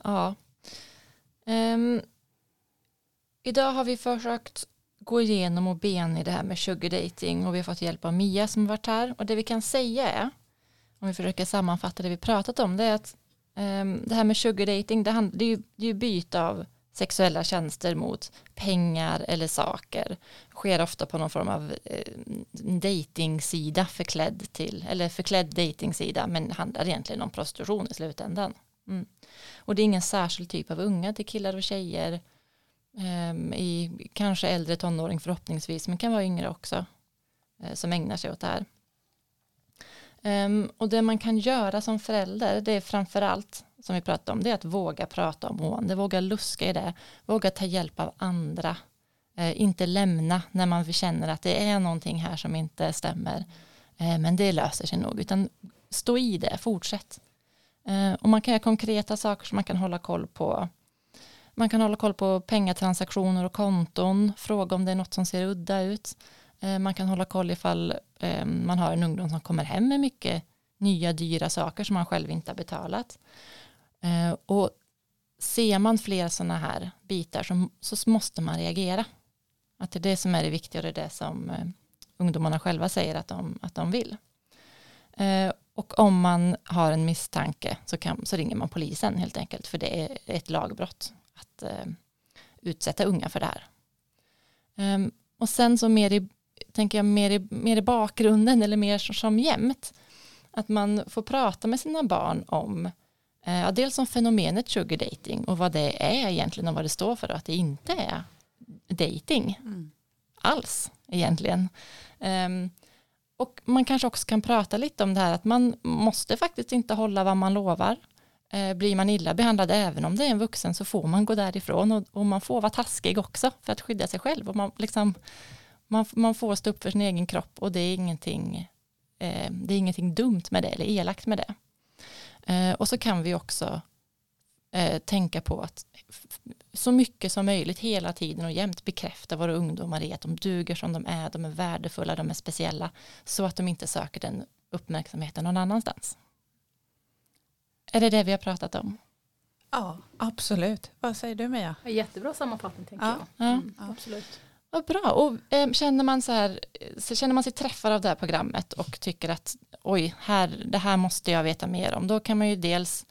Ja. 0.03 0.35
Um, 1.45 2.01
idag 3.43 3.71
har 3.71 3.83
vi 3.83 3.97
försökt 3.97 4.67
gå 4.99 5.21
igenom 5.21 5.67
och 5.67 5.75
ben 5.75 6.17
i 6.17 6.23
det 6.23 6.31
här 6.31 6.43
med 6.43 6.59
sugar 6.59 6.89
dating 6.89 7.47
och 7.47 7.53
vi 7.53 7.59
har 7.59 7.63
fått 7.63 7.81
hjälp 7.81 8.05
av 8.05 8.13
Mia 8.13 8.47
som 8.47 8.67
varit 8.67 8.85
här. 8.85 9.15
Och 9.17 9.25
det 9.25 9.35
vi 9.35 9.43
kan 9.43 9.61
säga 9.61 10.09
är, 10.09 10.29
om 10.99 11.07
vi 11.07 11.13
försöker 11.13 11.45
sammanfatta 11.45 12.03
det 12.03 12.09
vi 12.09 12.17
pratat 12.17 12.59
om, 12.59 12.77
det 12.77 12.83
är 12.83 12.93
att 12.95 13.17
um, 13.55 14.03
det 14.05 14.15
här 14.15 14.23
med 14.23 14.37
sugar 14.37 14.65
dating, 14.65 15.03
det, 15.03 15.29
det 15.33 15.45
är 15.45 15.49
ju, 15.49 15.55
det 15.75 15.85
är 15.85 15.87
ju 15.87 15.93
byte 15.93 16.41
av 16.41 16.65
sexuella 16.93 17.43
tjänster 17.43 17.95
mot 17.95 18.31
pengar 18.55 19.25
eller 19.27 19.47
saker 19.47 20.17
sker 20.55 20.81
ofta 20.81 21.05
på 21.05 21.17
någon 21.17 21.29
form 21.29 21.47
av 21.47 21.73
eh, 21.83 22.13
dejtingsida 22.79 23.85
förklädd 23.85 24.47
till 24.51 24.85
eller 24.89 25.09
förklädd 25.09 25.55
dejtingsida 25.55 26.27
men 26.27 26.51
handlar 26.51 26.87
egentligen 26.87 27.21
om 27.21 27.29
prostitution 27.29 27.87
i 27.89 27.93
slutändan. 27.93 28.53
Mm. 28.87 29.05
Och 29.57 29.75
det 29.75 29.81
är 29.81 29.83
ingen 29.83 30.01
särskild 30.01 30.49
typ 30.49 30.71
av 30.71 30.79
unga 30.79 31.13
till 31.13 31.25
killar 31.25 31.55
och 31.55 31.63
tjejer 31.63 32.19
eh, 32.97 33.59
i 33.59 33.91
kanske 34.13 34.47
äldre 34.47 34.75
tonåring 34.75 35.19
förhoppningsvis 35.19 35.87
men 35.87 35.97
kan 35.97 36.11
vara 36.11 36.23
yngre 36.23 36.49
också 36.49 36.85
eh, 37.63 37.73
som 37.73 37.93
ägnar 37.93 38.17
sig 38.17 38.31
åt 38.31 38.39
det 38.39 38.47
här. 38.47 38.65
Um, 40.23 40.71
och 40.77 40.89
det 40.89 41.01
man 41.01 41.17
kan 41.17 41.37
göra 41.37 41.81
som 41.81 41.99
förälder, 41.99 42.61
det 42.61 42.71
är 42.71 42.81
framförallt 42.81 43.65
som 43.81 43.95
vi 43.95 44.01
pratade 44.01 44.31
om, 44.31 44.43
det 44.43 44.49
är 44.49 44.53
att 44.53 44.65
våga 44.65 45.05
prata 45.05 45.49
om 45.49 45.57
mående, 45.57 45.95
våga 45.95 46.19
luska 46.19 46.69
i 46.69 46.73
det, 46.73 46.93
våga 47.25 47.51
ta 47.51 47.65
hjälp 47.65 47.99
av 47.99 48.13
andra, 48.17 48.77
eh, 49.37 49.61
inte 49.61 49.85
lämna 49.85 50.41
när 50.51 50.65
man 50.65 50.93
känner 50.93 51.27
att 51.27 51.41
det 51.41 51.63
är 51.63 51.79
någonting 51.79 52.17
här 52.17 52.35
som 52.35 52.55
inte 52.55 52.93
stämmer, 52.93 53.45
eh, 53.97 54.17
men 54.17 54.35
det 54.35 54.51
löser 54.51 54.87
sig 54.87 54.99
nog, 54.99 55.19
utan 55.19 55.49
stå 55.89 56.17
i 56.17 56.37
det, 56.37 56.57
fortsätt. 56.57 57.19
Eh, 57.87 58.13
och 58.13 58.29
man 58.29 58.41
kan 58.41 58.51
göra 58.51 58.63
konkreta 58.63 59.17
saker 59.17 59.45
som 59.45 59.55
man 59.55 59.63
kan 59.63 59.77
hålla 59.77 59.99
koll 59.99 60.27
på, 60.27 60.69
man 61.55 61.69
kan 61.69 61.81
hålla 61.81 61.95
koll 61.95 62.13
på 62.13 62.41
pengatransaktioner 62.41 63.45
och 63.45 63.53
konton, 63.53 64.33
fråga 64.37 64.75
om 64.75 64.85
det 64.85 64.91
är 64.91 64.95
något 64.95 65.13
som 65.13 65.25
ser 65.25 65.45
udda 65.45 65.81
ut. 65.81 66.17
Eh, 66.59 66.79
man 66.79 66.93
kan 66.93 67.07
hålla 67.07 67.25
koll 67.25 67.51
ifall 67.51 67.93
eh, 68.19 68.45
man 68.45 68.79
har 68.79 68.93
en 68.93 69.03
ungdom 69.03 69.29
som 69.29 69.39
kommer 69.39 69.63
hem 69.63 69.87
med 69.87 69.99
mycket 69.99 70.43
nya 70.77 71.13
dyra 71.13 71.49
saker 71.49 71.83
som 71.83 71.93
man 71.93 72.05
själv 72.05 72.29
inte 72.29 72.51
har 72.51 72.55
betalat. 72.55 73.19
Eh, 74.01 74.35
och 74.45 74.69
ser 75.39 75.79
man 75.79 75.97
fler 75.97 76.27
sådana 76.27 76.57
här 76.57 76.91
bitar 77.01 77.43
så, 77.43 77.69
så 77.95 78.09
måste 78.09 78.41
man 78.41 78.57
reagera. 78.57 79.05
Att 79.77 79.91
det 79.91 79.99
är 79.99 80.01
det 80.01 80.17
som 80.17 80.35
är 80.35 80.43
det 80.43 80.49
viktiga 80.49 80.79
och 80.79 80.83
det 80.83 81.01
är 81.01 81.03
det 81.03 81.09
som 81.09 81.49
eh, 81.49 81.65
ungdomarna 82.17 82.59
själva 82.59 82.89
säger 82.89 83.15
att 83.15 83.27
de, 83.27 83.59
att 83.61 83.75
de 83.75 83.91
vill. 83.91 84.17
Eh, 85.13 85.51
och 85.73 85.99
om 85.99 86.21
man 86.21 86.55
har 86.63 86.91
en 86.91 87.05
misstanke 87.05 87.77
så, 87.85 87.97
kan, 87.97 88.25
så 88.25 88.35
ringer 88.35 88.55
man 88.55 88.69
polisen 88.69 89.17
helt 89.17 89.37
enkelt 89.37 89.67
för 89.67 89.77
det 89.77 90.01
är 90.01 90.17
ett 90.25 90.49
lagbrott 90.49 91.13
att 91.33 91.63
eh, 91.63 91.85
utsätta 92.61 93.03
unga 93.03 93.29
för 93.29 93.39
det 93.39 93.45
här. 93.45 93.65
Ehm, 94.75 95.11
och 95.37 95.49
sen 95.49 95.77
så 95.77 95.89
mer 95.89 96.13
i, 96.13 96.27
tänker 96.71 96.97
jag 96.97 97.05
mer 97.05 97.29
i, 97.29 97.47
mer 97.49 97.77
i 97.77 97.81
bakgrunden 97.81 98.61
eller 98.61 98.77
mer 98.77 98.97
som 98.97 99.39
jämt 99.39 99.93
att 100.51 100.69
man 100.69 101.03
får 101.07 101.21
prata 101.21 101.67
med 101.67 101.79
sina 101.79 102.03
barn 102.03 102.43
om 102.47 102.85
Eh, 102.85 102.91
ja, 103.45 103.71
dels 103.71 103.97
om 103.97 104.07
fenomenet 104.07 104.69
sugar 104.69 104.97
dating 104.97 105.43
och 105.43 105.57
vad 105.57 105.71
det 105.71 106.03
är 106.03 106.29
egentligen 106.29 106.67
och 106.67 106.75
vad 106.75 106.85
det 106.85 106.89
står 106.89 107.15
för 107.15 107.31
och 107.31 107.37
att 107.37 107.45
det 107.45 107.55
inte 107.55 107.93
är 107.93 108.23
dating 108.87 109.59
mm. 109.61 109.91
alls 110.41 110.91
egentligen. 111.07 111.69
Um, 112.19 112.69
och 113.37 113.61
man 113.65 113.85
kanske 113.85 114.07
också 114.07 114.25
kan 114.25 114.41
prata 114.41 114.77
lite 114.77 115.03
om 115.03 115.13
det 115.13 115.19
här 115.19 115.33
att 115.33 115.45
man 115.45 115.75
måste 115.81 116.37
faktiskt 116.37 116.71
inte 116.71 116.93
hålla 116.93 117.23
vad 117.23 117.37
man 117.37 117.53
lovar. 117.53 117.97
Uh, 118.53 118.73
blir 118.73 118.95
man 118.95 119.09
illa 119.09 119.33
behandlad 119.33 119.71
även 119.71 120.05
om 120.05 120.15
det 120.15 120.25
är 120.25 120.29
en 120.29 120.39
vuxen 120.39 120.73
så 120.73 120.85
får 120.85 121.07
man 121.07 121.25
gå 121.25 121.35
därifrån 121.35 121.91
och, 121.91 122.03
och 122.11 122.25
man 122.25 122.41
får 122.41 122.61
vara 122.61 122.69
taskig 122.69 123.17
också 123.17 123.51
för 123.61 123.73
att 123.73 123.81
skydda 123.81 124.07
sig 124.07 124.19
själv. 124.19 124.49
Och 124.49 124.55
man, 124.55 124.71
liksom, 124.77 125.13
man, 125.87 126.05
man 126.11 126.35
får 126.35 126.55
stå 126.55 126.69
upp 126.69 126.83
för 126.83 126.91
sin 126.91 127.01
egen 127.01 127.27
kropp 127.27 127.59
och 127.59 127.71
det 127.71 127.79
är 127.79 127.95
ingenting, 127.95 128.69
uh, 129.23 129.51
det 129.51 129.73
är 129.73 129.77
ingenting 129.77 130.15
dumt 130.15 130.43
med 130.51 130.63
det 130.63 130.69
eller 130.69 130.85
elakt 130.85 131.27
med 131.27 131.37
det. 131.37 131.53
Eh, 132.47 132.73
och 132.73 132.87
så 132.87 132.97
kan 132.97 133.23
vi 133.23 133.33
också 133.35 133.81
eh, 134.71 134.99
tänka 134.99 135.41
på 135.41 135.61
att 135.61 135.85
så 136.73 136.91
mycket 136.91 137.31
som 137.31 137.45
möjligt 137.45 137.79
hela 137.79 138.13
tiden 138.13 138.45
och 138.45 138.51
jämt 138.51 138.85
bekräfta 138.85 139.35
våra 139.35 139.53
ungdomar 139.53 140.03
i 140.03 140.13
att 140.13 140.21
de 140.21 140.35
duger 140.35 140.75
som 140.75 140.93
de 140.93 141.05
är, 141.05 141.29
de 141.29 141.45
är 141.45 141.49
värdefulla, 141.49 142.15
de 142.15 142.29
är 142.29 142.33
speciella, 142.33 142.91
så 143.23 143.45
att 143.45 143.55
de 143.55 143.67
inte 143.67 143.87
söker 143.87 144.19
den 144.19 144.45
uppmärksamheten 144.69 145.43
någon 145.43 145.57
annanstans. 145.57 146.17
Är 147.93 148.01
det 148.01 148.09
det 148.09 148.23
vi 148.23 148.31
har 148.31 148.37
pratat 148.37 148.75
om? 148.75 148.97
Ja, 149.71 149.97
absolut. 150.17 150.91
Vad 150.99 151.17
säger 151.17 151.35
du 151.35 151.47
Mia? 151.47 151.75
Jättebra 151.85 152.33
sammanfattning 152.33 152.85
tänker 152.85 153.05
ja. 153.05 153.17
jag. 153.37 153.47
Mm, 153.47 153.73
ja. 153.77 153.85
Absolut. 153.89 154.41
Vad 154.71 154.85
bra. 154.85 155.11
Och, 155.11 155.53
eh, 155.53 155.71
känner, 155.71 156.03
man 156.03 156.21
så 156.21 156.31
här, 156.31 156.59
så 156.97 157.15
känner 157.15 157.33
man 157.33 157.43
sig 157.43 157.53
träffad 157.53 157.91
av 157.91 158.01
det 158.01 158.07
här 158.07 158.15
programmet 158.15 158.73
och 158.73 158.99
tycker 158.99 159.29
att 159.29 159.55
oj, 159.83 160.15
här, 160.19 160.63
det 160.65 160.77
här 160.77 160.97
måste 160.97 161.31
jag 161.31 161.43
veta 161.43 161.67
mer 161.67 161.93
om. 161.95 162.07
Då 162.07 162.19
kan 162.19 162.37
man 162.37 162.49
ju 162.49 162.55
dels 162.55 163.05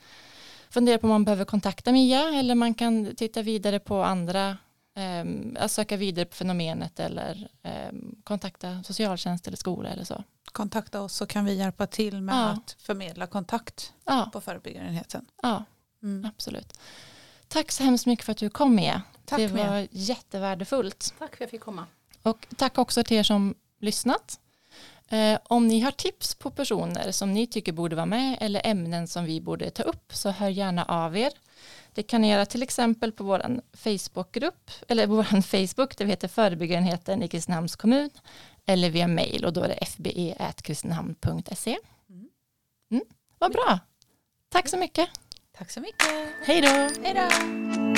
fundera 0.70 0.98
på 0.98 1.06
om 1.06 1.10
man 1.10 1.24
behöver 1.24 1.44
kontakta 1.44 1.92
Mia 1.92 2.28
eller 2.28 2.54
man 2.54 2.74
kan 2.74 3.14
titta 3.16 3.42
vidare 3.42 3.78
på 3.78 4.02
andra, 4.02 4.56
eh, 4.96 5.66
söka 5.66 5.96
vidare 5.96 6.24
på 6.24 6.34
fenomenet 6.34 7.00
eller 7.00 7.48
eh, 7.62 7.92
kontakta 8.24 8.82
socialtjänst 8.82 9.46
eller 9.46 9.56
skola 9.56 9.88
eller 9.88 10.04
så. 10.04 10.24
Kontakta 10.52 11.00
oss 11.00 11.14
så 11.14 11.26
kan 11.26 11.44
vi 11.44 11.54
hjälpa 11.54 11.86
till 11.86 12.20
med 12.22 12.34
ja. 12.34 12.48
att 12.48 12.76
förmedla 12.78 13.26
kontakt 13.26 13.92
ja. 14.04 14.30
på 14.32 14.40
förebyggarenheten. 14.40 15.26
Ja, 15.42 15.64
mm. 16.02 16.24
absolut. 16.34 16.78
Tack 17.52 17.72
så 17.72 17.82
hemskt 17.82 18.06
mycket 18.06 18.24
för 18.24 18.32
att 18.32 18.38
du 18.38 18.50
kom 18.50 18.74
med. 18.74 19.00
Tack 19.24 19.38
det 19.38 19.46
var 19.46 19.56
med. 19.56 19.88
jättevärdefullt. 19.90 21.14
Tack 21.18 21.28
för 21.28 21.34
att 21.36 21.40
jag 21.40 21.50
fick 21.50 21.60
komma. 21.60 21.86
Och 22.22 22.46
tack 22.56 22.78
också 22.78 23.04
till 23.04 23.16
er 23.16 23.22
som 23.22 23.54
lyssnat. 23.78 24.40
Eh, 25.08 25.38
om 25.44 25.68
ni 25.68 25.80
har 25.80 25.90
tips 25.90 26.34
på 26.34 26.50
personer 26.50 27.12
som 27.12 27.32
ni 27.32 27.46
tycker 27.46 27.72
borde 27.72 27.96
vara 27.96 28.06
med 28.06 28.38
eller 28.40 28.66
ämnen 28.66 29.08
som 29.08 29.24
vi 29.24 29.40
borde 29.40 29.70
ta 29.70 29.82
upp 29.82 30.14
så 30.14 30.30
hör 30.30 30.48
gärna 30.48 30.84
av 30.84 31.16
er. 31.16 31.32
Det 31.94 32.02
kan 32.02 32.20
ni 32.20 32.30
göra 32.30 32.46
till 32.46 32.62
exempel 32.62 33.12
på 33.12 33.24
vår 33.24 33.60
Facebookgrupp 33.72 34.70
eller 34.88 35.06
vår 35.06 35.42
Facebook, 35.42 35.96
det 35.98 36.06
heter 36.06 36.28
Förebyggarenheten 36.28 37.22
i 37.22 37.28
Kristinehamns 37.28 37.76
kommun 37.76 38.10
eller 38.66 38.90
via 38.90 39.08
mail 39.08 39.44
och 39.44 39.52
då 39.52 39.60
är 39.60 39.68
det 39.68 39.86
fbe.kristinehamn.se. 39.86 41.78
Mm. 42.08 42.28
mm, 42.90 43.04
vad 43.38 43.52
bra. 43.52 43.78
Tack 44.48 44.68
så 44.68 44.76
mycket. 44.76 45.08
Tack 45.60 45.70
så 45.70 45.80
mycket. 45.80 46.08
Hej 46.44 46.60
då. 46.60 47.02
Hej 47.04 47.14
då. 47.14 47.89